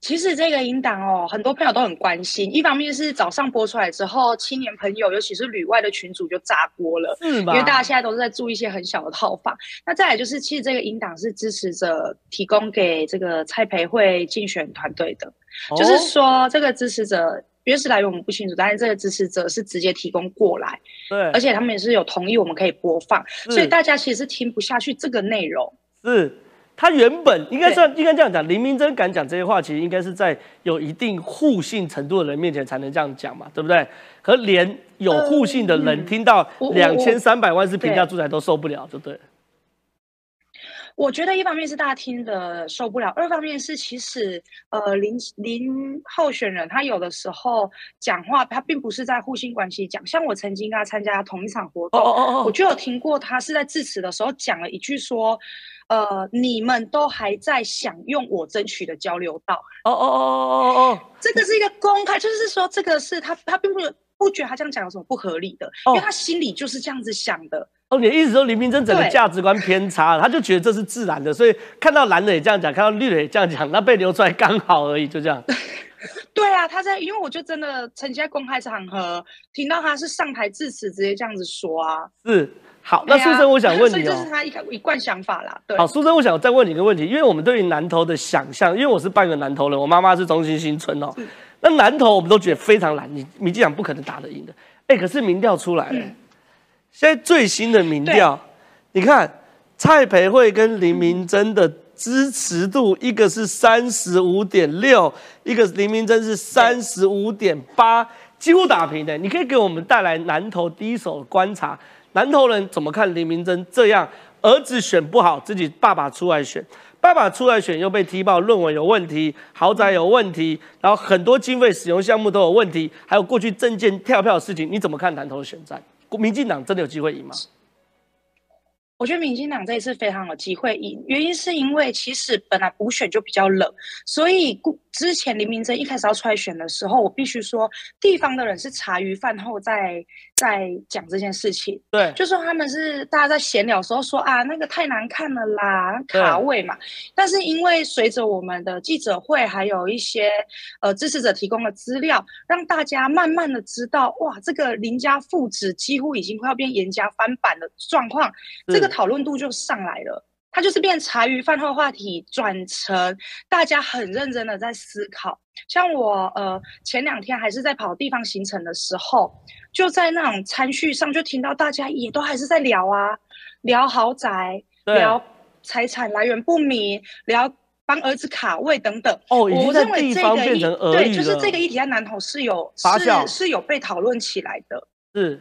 [0.00, 2.54] 其实这个引导哦，很多朋友都很关心。
[2.54, 9.56] 一方面是早上播出来之后，青年朋友，尤其是旅外的群主就炸锅了，因为大家现在都是在住一些很小的套房。
[9.84, 15.32] 那再来就是，其实这个引导是支持者提供给这个蔡培慧竞选团队的，
[15.76, 17.44] 就是说这个支持者。
[17.68, 25.70] 原始来源我们不清楚，但是这个支持者是直接提供过来，对，而且他们也是有同意我们可以播放，所以大家其实是听不下去这个内容。
[26.02, 26.34] 是
[26.74, 33.86] 他原本应该算应该这样讲，林明真敢讲这些话，其实应该是在有一定互信程度的人面前才能这样讲嘛，对不对？
[34.22, 39.18] 可连有互信的人听到两千三百万是平价住宅都受不了，就对。
[40.98, 45.70] 我觉得一方面是大家听的受不了，二方面是其实呃林林
[46.16, 47.70] 候选人他有的时候
[48.00, 52.00] 讲话他并不是在互信关系讲，像我曾经跟他参加同一场活动，
[52.44, 55.38] 我就有听过他是在致辞的时候讲了一句说，
[55.86, 63.78] 呃你们都还在享用我争取的交流道，哦哦哦哦哦， 这个是一个公开，就是说这个是他他并不
[64.16, 67.68] 不觉得他这样讲有什么不合理的，因为他心里就是这样子想的。
[67.90, 75.42] 哦，你的意思说林明真整个价值观偏差，他就觉得这是自然的，所以看到蓝的也这样讲，看到绿的也这样讲，那被流出来刚好而已，就这样。
[76.34, 82.06] 对啊，他在，因为我就真的曾经在公开场合听到他是上台致辞，直接这样子说啊。
[82.24, 82.48] 是，
[82.82, 85.60] 好，那苏生，我想问你哦，这是他一一贯想法啦。
[85.66, 91.12] 对，好，苏生，我想再问你一个问题，因为我们对于南投的想象，因为我是半个南投人，我妈妈是中心新村哦，
[91.60, 94.52] 那南投我们都觉得非常难，你民进党不可能打得赢的，
[94.86, 96.06] 哎，可是民调出来了。
[96.92, 98.38] 现在最新的民调，
[98.92, 99.40] 你看
[99.76, 105.12] 蔡培慧跟林明珍的支持度，一个是三十五点六，
[105.44, 108.08] 一个林明珍是三十五点八，
[108.38, 109.16] 几乎打平的。
[109.18, 111.78] 你可以给我们带来南投第一手观察，
[112.12, 114.08] 南投人怎么看林明珍这样？
[114.40, 116.64] 儿子选不好，自己爸爸出来选，
[117.00, 125.82] 爸爸出来选又被踢爆论文有问题，豪宅有问题，然后很多经费使用项目都有问题，还有过去证件跳票的事情，你怎么看南投的选战？
[126.16, 127.34] 民进党真的有机会赢吗？
[128.96, 133.72] 我觉得民进党这一次非常有机会赢，原因是因为其实本来补选就比较冷，
[134.04, 134.54] 所以
[134.98, 137.70] 之前林明珍一开始要出来选的时候，我必须说
[138.00, 141.80] 地方的人是茶余饭后在在讲这件事情。
[141.88, 146.76] 对，就说他们是大家在闲聊的时候说啊，那个太难看了啦，卡位嘛。
[147.14, 150.28] 但是因为随着我们的记者会，还有一些
[150.80, 158.30] 呃支持者提供的资料，让大家慢慢的知道，哇，这个林家父子几乎已经快要变严家翻版的状况，
[158.66, 158.88] 这个。
[158.88, 160.26] 讨论度就上来了，
[160.58, 163.16] 它就是变茶余饭后话题，转成
[163.48, 165.38] 大家很认真的在思考。
[165.68, 169.32] 像我呃前两天还是在跑地方行程的时候，
[169.72, 173.16] 就在那种餐序上就听到大家也都还是在聊啊，
[173.60, 175.24] 聊豪宅，聊
[175.62, 177.48] 财产来源不明，聊
[177.86, 179.16] 帮儿子卡位等等。
[179.28, 184.88] 哦，我认为这个对，就是这个议题在南投是有是是有被讨论起来的。
[185.14, 185.40] 是，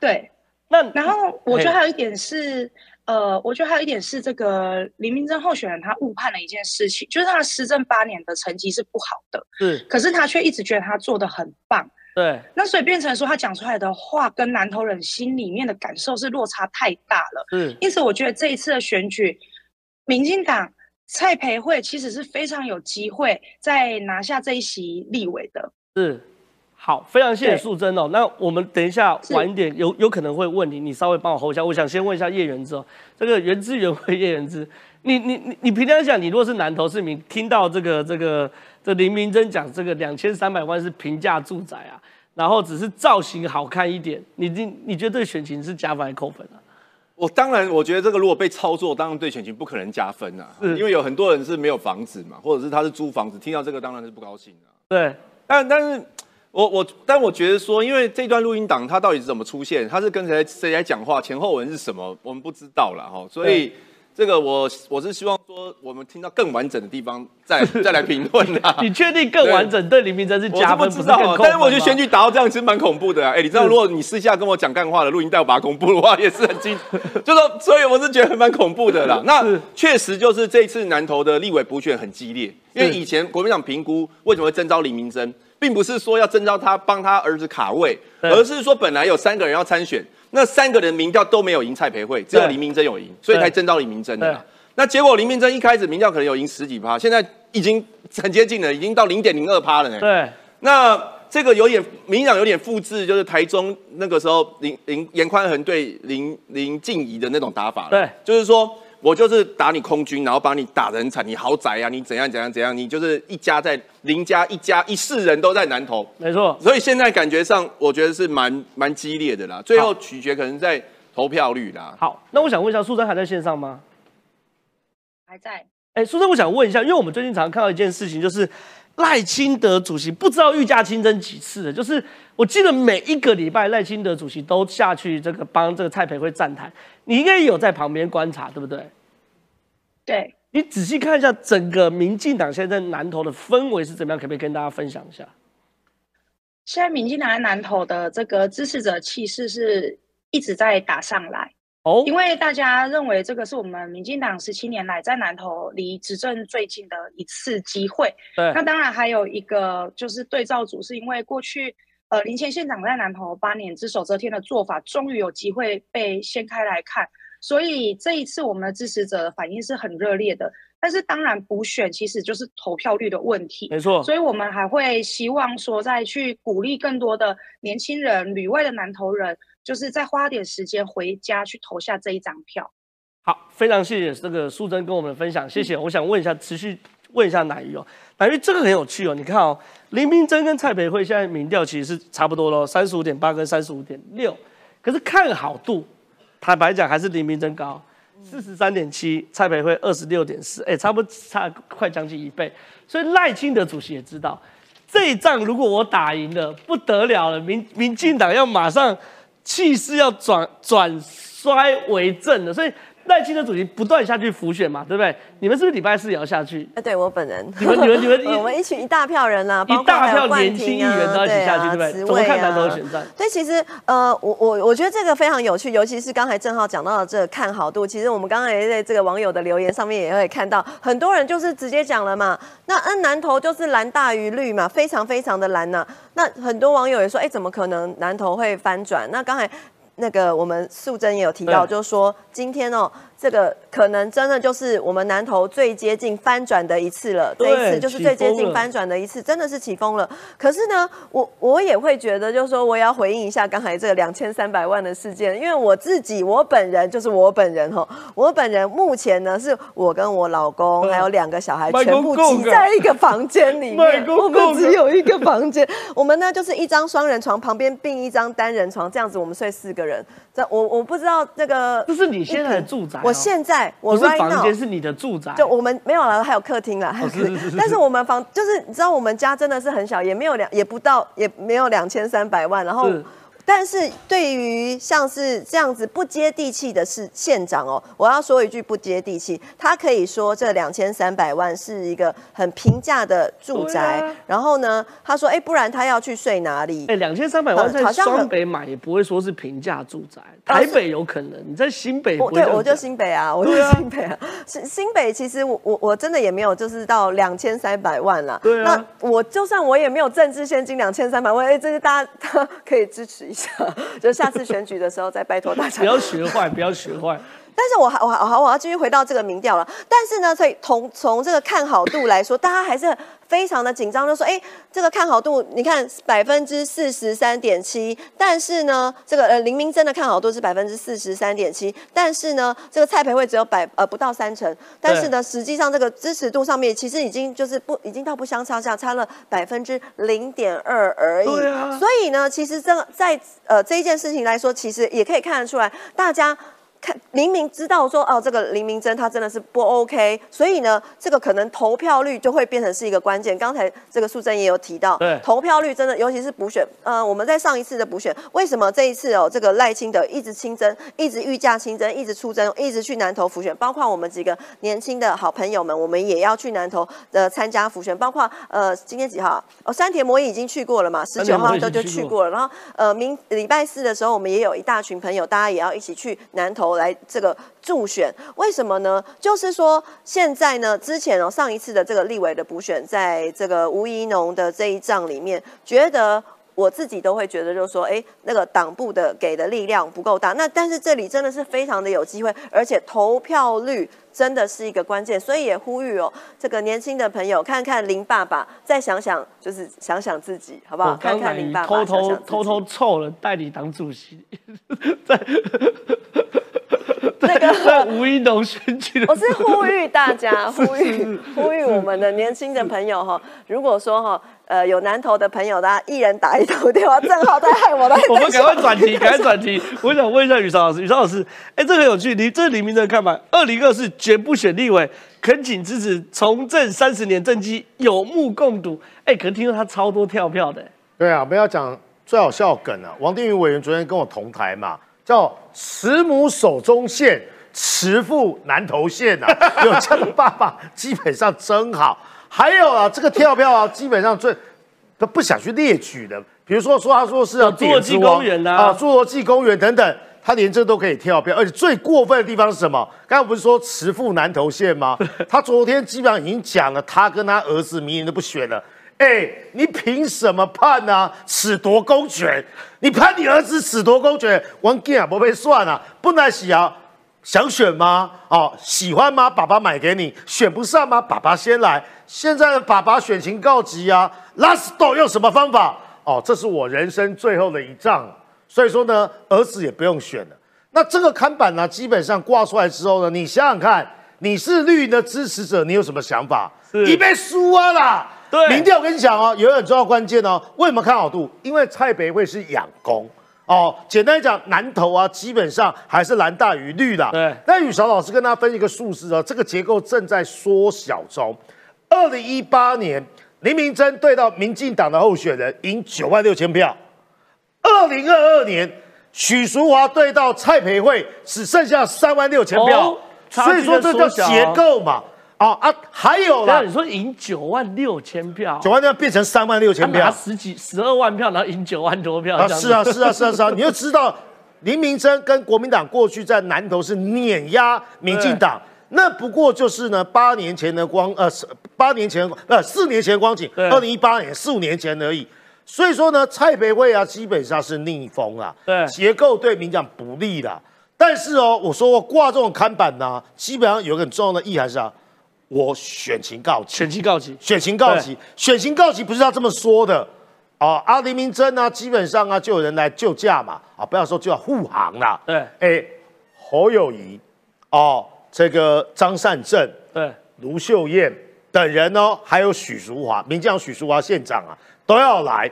[0.00, 0.30] 对。
[0.68, 2.68] 那然后我觉得还有一点是，
[3.06, 19.38] 呃，我觉得还有一点是这个林明珍候选人他误判了一件事情，就是他的施政八年的成绩是不好的，是，可是他却一直觉得他做的很棒，对，那所以变成说他讲出来的话跟南投人心里面的感受是落差太大了，嗯，因此我觉得这一次的选举，
[20.04, 20.72] 民进党
[21.06, 26.20] 蔡培慧其实是非常有机会再拿下这一席立委的，是。
[26.76, 28.08] 好，非常谢谢素贞哦。
[28.12, 31.64] 那我们等一下晚一点有有可能会问你，你稍微帮我 hold 一下。
[31.64, 32.84] 我想先问一下叶元之哦，
[33.18, 34.68] 这个原汁原味叶元之，
[35.02, 38.48] 你你你你平常讲，你如果是南投市民，听到这个这个
[38.84, 41.98] 这林明珍讲这个两千三百万是平价住宅啊，
[42.34, 46.62] 然后只是造型好看一点，你你你觉得对选情是加分还是扣分啊？
[47.16, 54.68] 我当然，我觉得这个如果被操作，当然对选情不可能加分啊，因为有很多人是没有房子嘛，或者是他是租房子，听到这个当然是不高兴的。
[54.86, 55.16] 对，
[55.46, 56.04] 但但是，
[56.56, 63.70] 我我但我觉得说，因为这段录音档它到底是怎么出现，它是跟谁谁在讲话，前后文是什么，我们不知道了哈，所以。
[64.16, 68.74] 这个我我是希望说，我们听到更完整的地方再再来评论啦。
[68.80, 70.88] 你确定更完整对林明真是加分？
[70.88, 73.34] 不知道，但是我觉得选举打到这样其实蛮恐怖的啊。
[73.36, 76.74] 哎，你知道，如果你私下跟我讲干话的录音带，我把它公布的话，也是很惊，
[77.26, 79.20] 就说，所以我是觉得蛮恐怖的啦。
[79.26, 79.44] 那
[79.74, 90.04] 确实就是这次南投的立委补选很激烈，因为以前国民党评估为什么会征召李明珍，并不是说要征召他帮他儿子卡位，而是说本来有三个人要参选。
[90.30, 94.44] 那三个人民调都没有赢蔡培慧，只有林明珍有赢，所以才争到林明珍的。
[94.74, 97.82] 那结果林明珍一开始民调可能有赢十几趴，现在已经
[98.20, 99.98] 很接近了，已经到零点零二趴了呢。
[99.98, 100.28] 对，
[100.60, 101.00] 那
[101.30, 108.76] 这个有点民党有点复制，就是台中那个时候林林严宽恒对林林静怡的那种打法对，就是说。
[109.06, 116.58] 我就是打你空军，然后把你打得很惨，你豪宅啊，你怎样怎样怎样，你就是一家在林家一家一世人都在南投，没错。
[116.60, 119.62] 所以现在感觉上，我觉得是蛮蛮激烈的啦。
[119.64, 120.82] 最后取决可能在
[121.14, 121.94] 投票率啦。
[122.00, 123.78] 好，那我想问一下，苏贞还在线上吗？
[125.24, 125.64] 还在。
[125.92, 128.50] 哎，苏贞，我想问一下，因为我们最近常常看到一件事情，就是
[128.96, 132.02] 赖清德主席不知道御驾亲征几次了，就是
[132.34, 136.68] 我记得每一个礼拜赖清德主席都下去这个帮这个蔡培慧站台，
[137.04, 138.84] 你应该有在旁边观察，对不对？
[140.06, 145.28] 对你仔细看一下整个民进党现在南投的氛围是怎么样，可不可以跟大家分享一下？
[146.64, 149.98] 现在民进党在南投的这个支持者气势是
[150.30, 151.52] 一直在打上来
[151.82, 158.12] 哦，因为大家认为这个是我们民进党十七年来在南投离执政最近的一次机会。
[158.34, 161.76] 对，那当然还有一个就是对照组，是因为过去
[162.08, 167.06] 呃林前县长在南投八年只手遮天的做法，终于有机会被掀开来看。
[167.46, 174.02] 所以这一次我们的支持者的反应是很热烈的，但是当然补选其实就是投票率的问题，没错。
[174.02, 182.68] 所以我们还会希望说，再去鼓励更多的年轻人、旅外的南投人，就是再花点时间回家去投下这一张票。
[183.22, 185.76] 好，非常谢谢这个素贞跟我们的分享，谢谢。
[185.76, 186.76] 我想问一下，持续
[187.12, 187.86] 问一下乃瑜哦，
[188.18, 189.56] 乃瑜这个很有趣哦，你看哦，
[189.90, 194.36] 林明珍跟蔡培慧现在民调其实是差不多咯，三十五点八跟三十五点六，
[194.82, 195.86] 可是看好度。
[196.40, 197.80] 坦白讲，还是林明真高，
[198.22, 202.52] 四十三点七，蔡培慧二十六点四，哎，差不多差快将近一倍。
[202.86, 204.40] 所以赖清德主席也知道，
[204.86, 208.96] 这一仗如果我打赢了，不得了了，民民进党要马上
[209.44, 212.72] 气势要转转衰为正了，所以。
[213.06, 215.14] 赖清德主席不断下去浮选嘛，对不对？
[215.40, 216.68] 你们是不是礼拜四也要下去？
[216.74, 221.92] 哎，对我本人，你们、你们、你们，我们一群一大票人呐，一大票年轻议员都一起下去，对不对？
[221.92, 223.06] 怎么看南投选战？
[223.16, 227.86] 所以其实，呃，我我我觉得这个非常有趣，尤其是刚才正浩讲到的这个看好度。
[227.86, 232.38] 其实我们刚才在这个网友的留言上面也会看到，很多人就是直接讲了嘛。
[232.66, 235.86] 那嗯，南投就是蓝大于绿嘛，非常非常的蓝呐。
[236.14, 239.08] 那很多网友也说，哎，怎么可能南投会翻转？
[239.12, 239.48] 那刚才
[239.96, 242.90] 那个我们素贞也有提到，就是说今天哦。
[243.18, 250.08] 这个可能真的就是我们南投最接近翻转的一次了，这一次就是最接近翻转的一次，真的是起风了。
[250.36, 270.04] 可是呢，我我也会觉得，就是说我也要回应一下刚才这个两千三百万的事件，因为我自己我本人就是我本人哈，我本人目前呢是我跟我老公还有两个小孩全部挤在一个房间里面，我们只有一个房间，我们呢就是一张双人床旁边并一张单人床，这样子我们睡四个人。
[270.34, 273.00] 这我我不知道那个，这是你现在的住宅。
[273.06, 275.32] 我现在我不是房间，是你的住宅。
[275.36, 276.94] 就我们没有了，还有客厅了，
[277.56, 282.90] 但是我们房就是你知道，我们家真的是很小，也没有两，也不到，也没有两千三百万，然后。
[283.48, 296.86] 但是对于像是这样子不接地气的是县长哦，我要说一句不接地气，他可以说这两千三百万是一个很平价的住宅，然后呢，他说哎，不然他要去睡哪里？
[296.88, 312.10] 哎，两千三百万在双北买也不会说是平价住宅，台北有可能，你在新北对，我就新北啊，我就新北啊， 新新北其实我我我真的也没有就是到两千三百万了，对啊，那我就算我也没有政治现金两千三百万，哎，这是 大家
[312.64, 313.32] 可以支持一
[314.00, 315.78] 就下次选举的时候再拜托大家。
[315.78, 317.18] 不要学坏，不要学坏。
[317.56, 319.66] 但是我还我好我要继续回到这个民调了。
[319.88, 322.96] 但是呢，所以从从这个看好度来说，大家还是。
[323.28, 324.40] 非常的紧张，就说：“哎，
[324.72, 341.26] 这个看好度，你看百分之四十三点七，但是呢，这个呃林明真的看好度是百分之四十三点七，但是呢，这个蔡培慧只有百呃不到三成，但是呢，实际上这个支持度上面其实已经就是不已经到不相差下，差了百分之零点二而已。
[341.80, 346.38] 所以呢，其实这在呃这一件事情来说，其实也可以看得出来，大家。”
[347.10, 353.36] 明明知道说哦，这个林明珍他真的是不 OK，所以呢，这个可能投票率就会变成是一个关键。
[353.36, 369.42] 刚才这个素贞也有提到，对，投票率真的，尤其是补选，呃，我们在上一次的补选，为什么这一次哦，这个赖清德一直清真，一直御驾亲征，一直出征，一直去南投辅选，包括我们几个年轻的好朋友们，我们也要去南投的参加辅选，包括呃今天几号？
[369.64, 376.65] 哦，山田模已经去过了嘛，十九号都就去过了，然后呃明礼拜四的时候，我们也有一大群朋友，大家也要一起去南投。
[376.74, 379.02] 来这个助选，为什么呢？
[379.20, 386.22] 就是说现在呢，之前哦上一次的这个立委的补选，在这个吴怡农的这一仗里面，觉得
[386.54, 390.32] 我自己都会觉得，就是说，哎，那个党部的给的力量不够大。
[390.32, 400.96] 那但是这里真的是非常的有机会，而且投票率真的是一个关键，所以也呼吁哦，这个年轻的朋友看看林爸爸，再想想，就是想想自己，好不好？
[400.96, 404.24] 看看林爸爸，偷偷偷偷凑了代理党主席，
[405.04, 405.20] 在。
[407.20, 417.96] 那个吴一农选举的，我是呼吁大家， 呼吁呼吁我们的年轻的朋友哈，如果说哈，呃，有南投的朋友，大家一人打一通电话，正好在害我的。
[418.08, 419.60] 我们赶快转题，赶快转题。
[419.82, 424.88] 我想问一下宇超老师，宇超老师，哎，这个有趣，你这李明哲看法，二零二四绝不选立委，
[425.20, 428.80] 恳请支持从政三十年政绩有目共睹。
[429.04, 430.64] 哎，可是听说他超多跳票的。
[430.98, 434.78] 对啊，不要讲最好笑梗啊，王定宇委员昨天跟我同台嘛。
[435.06, 439.26] 叫慈母手中线，慈父难投线呐。
[439.64, 441.96] 有这样的爸爸，基本上真好。
[442.28, 444.36] 还有啊，这个跳票啊，基本上最
[444.98, 446.20] 他不想去列举的。
[446.44, 451.36] 比如说说他说是要侏罗纪公园呐，啊，侏罗纪公园等等，他连这都可以跳票。
[451.36, 452.86] 而且最过分的地方是什么？
[453.06, 454.98] 刚刚不是说慈父难投线吗？
[455.30, 458.60] 他昨天基本上已经讲了，他跟他儿子明年都不选了。
[458.98, 461.10] 哎，你凭什么判呢？
[461.26, 462.42] 褫夺公权！
[462.80, 466.74] 你判你儿子褫夺公权，王健啊不被算啊，不能洗啊！
[467.22, 468.10] 想选吗？
[468.28, 469.28] 哦，喜欢吗？
[469.28, 471.00] 爸爸买给你，选不上吗？
[471.00, 471.84] 爸爸先来。
[472.06, 475.76] 现在的爸爸选情告急啊，last door 用什么方法？
[476.04, 478.08] 哦，这是我人生最后的一仗，
[478.48, 480.36] 所以说呢，儿子也不用选了。
[480.70, 483.86] 那这个看板呢，基本上挂出来之后呢，你想想看，
[484.20, 486.50] 你是绿营的支持者，你有什么想法？
[486.86, 488.08] 一被输啊啦！
[488.36, 490.40] 对，民调我跟你讲哦，有很重要关键哦。
[490.56, 491.30] 为什么看好度？
[491.42, 493.08] 因为蔡北会是养工
[493.46, 493.74] 哦。
[493.88, 497.08] 简单讲，南投啊，基本上还是蓝大于绿的。
[497.12, 497.34] 对。
[497.46, 501.34] 那宇韶老师跟大家分一个数字哦，这个结构正在缩小中。
[501.88, 503.02] 二零一八年，
[503.40, 506.76] 林明珍对到民进党的候选人赢九万六千票。
[507.62, 508.70] 二零二二年，
[509.12, 512.94] 许淑华对到蔡培慧只剩下三万六千票。
[513.30, 515.02] 所以说这叫结构嘛。
[515.38, 524.16] 哦啊，还有啦，你说赢九万六千票，九万票变成三万六千票，拿十几十二万票，然后赢九万多票，啊，是啊，是啊，是啊，是啊， 你就知道
[524.60, 528.58] 林明珍跟国民党过去在南投是碾压民进党，
[528.88, 531.30] 那不过就是呢八年前的光，呃，
[531.76, 535.28] 八年前呃四年前光景，二零一八年四五年前而已，
[535.66, 540.58] 所以说呢，蔡培慧啊基本上是逆风啊，对，结构对民党不利的，
[540.96, 544.90] 但是哦，我说过挂这种看板呢，基本上有个很重要的意涵是啊。
[545.48, 550.06] 我选情告急，选情告急，选情告急，选情告急不是他这么说的
[550.58, 550.82] 啊！
[550.86, 553.86] 阿黎明真啊，基本上啊，就有人来救驾嘛啊！
[553.86, 555.84] 不要说就要护航啦，对，哎，
[556.36, 557.20] 侯友谊
[557.70, 561.14] 哦，这个张善政，对，卢秀燕
[561.52, 565.48] 等人哦，还有许淑华，民将许淑华县长啊，都要来。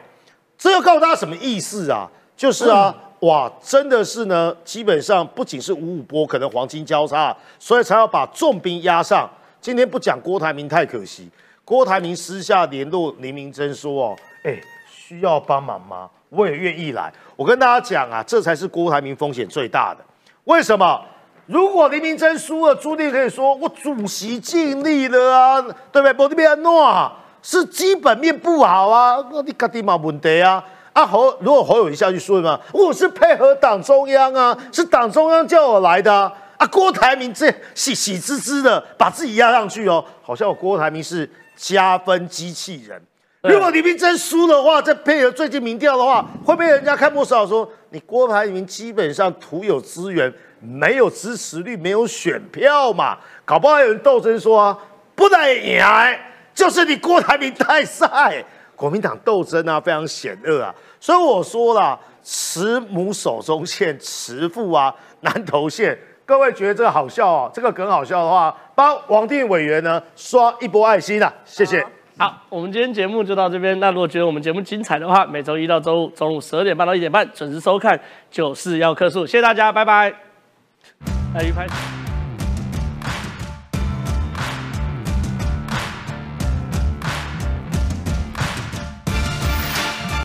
[0.59, 2.11] 这要告诉大家什么意思啊？
[2.37, 9.31] 就是啊，哇，真的是呢，基本上不仅是五五波，可能黄金交叉，所以才要把重兵压上。
[9.65, 11.27] 今天不讲郭台铭太可惜。
[11.65, 16.07] 郭台铭私下联络林明珍说：“哦，哎，需要帮忙吗？
[16.29, 20.05] 我也愿意来。”我跟大家讲啊，这才是郭台铭风险最大的。
[20.45, 21.01] 为什么？
[21.47, 26.13] 如果林明珍输了，朱棣可以说我主席尽力了啊，对不对？
[26.13, 27.11] 不，这边诺
[27.41, 30.63] 是基本面不好啊，那你肯定冇问题啊。
[30.93, 36.31] 啊侯，如果侯友谊下去说嘛，我是配合党中央啊，是党中央叫我来的。
[36.71, 43.01] 郭台铭这喜喜滋滋的把自己压上去哦，好像我郭台铭是加分机器人。
[43.43, 53.19] 如果李明真输的话，再配合最近民调的话，会被人家看不少，说你郭台铭基本上徒有资源，没有支持率，没有选票嘛？
[53.45, 54.79] 搞不好有人斗争说啊，
[55.15, 55.79] 不能赢，
[56.55, 58.43] 就是你郭台铭太晒。
[58.75, 60.75] 国民党斗争啊，非常险恶啊。
[60.99, 65.97] 所以我说了，慈母手中线，慈父啊南投线。
[66.27, 67.51] 各位觉得这个好笑哦？
[67.53, 71.85] 这个梗好笑的话，帮王定委员呢刷一波爱心啦，谢谢。
[72.17, 73.79] 好，我们今天节目就到这边。
[73.81, 77.99] 那如果觉得我们节目精彩的话，每周一到周五中午十二点半到一点半准时收看
[78.31, 80.15] 《九四要客诉》，谢谢大家，拜拜。
[81.35, 81.67] 来，鱼拍。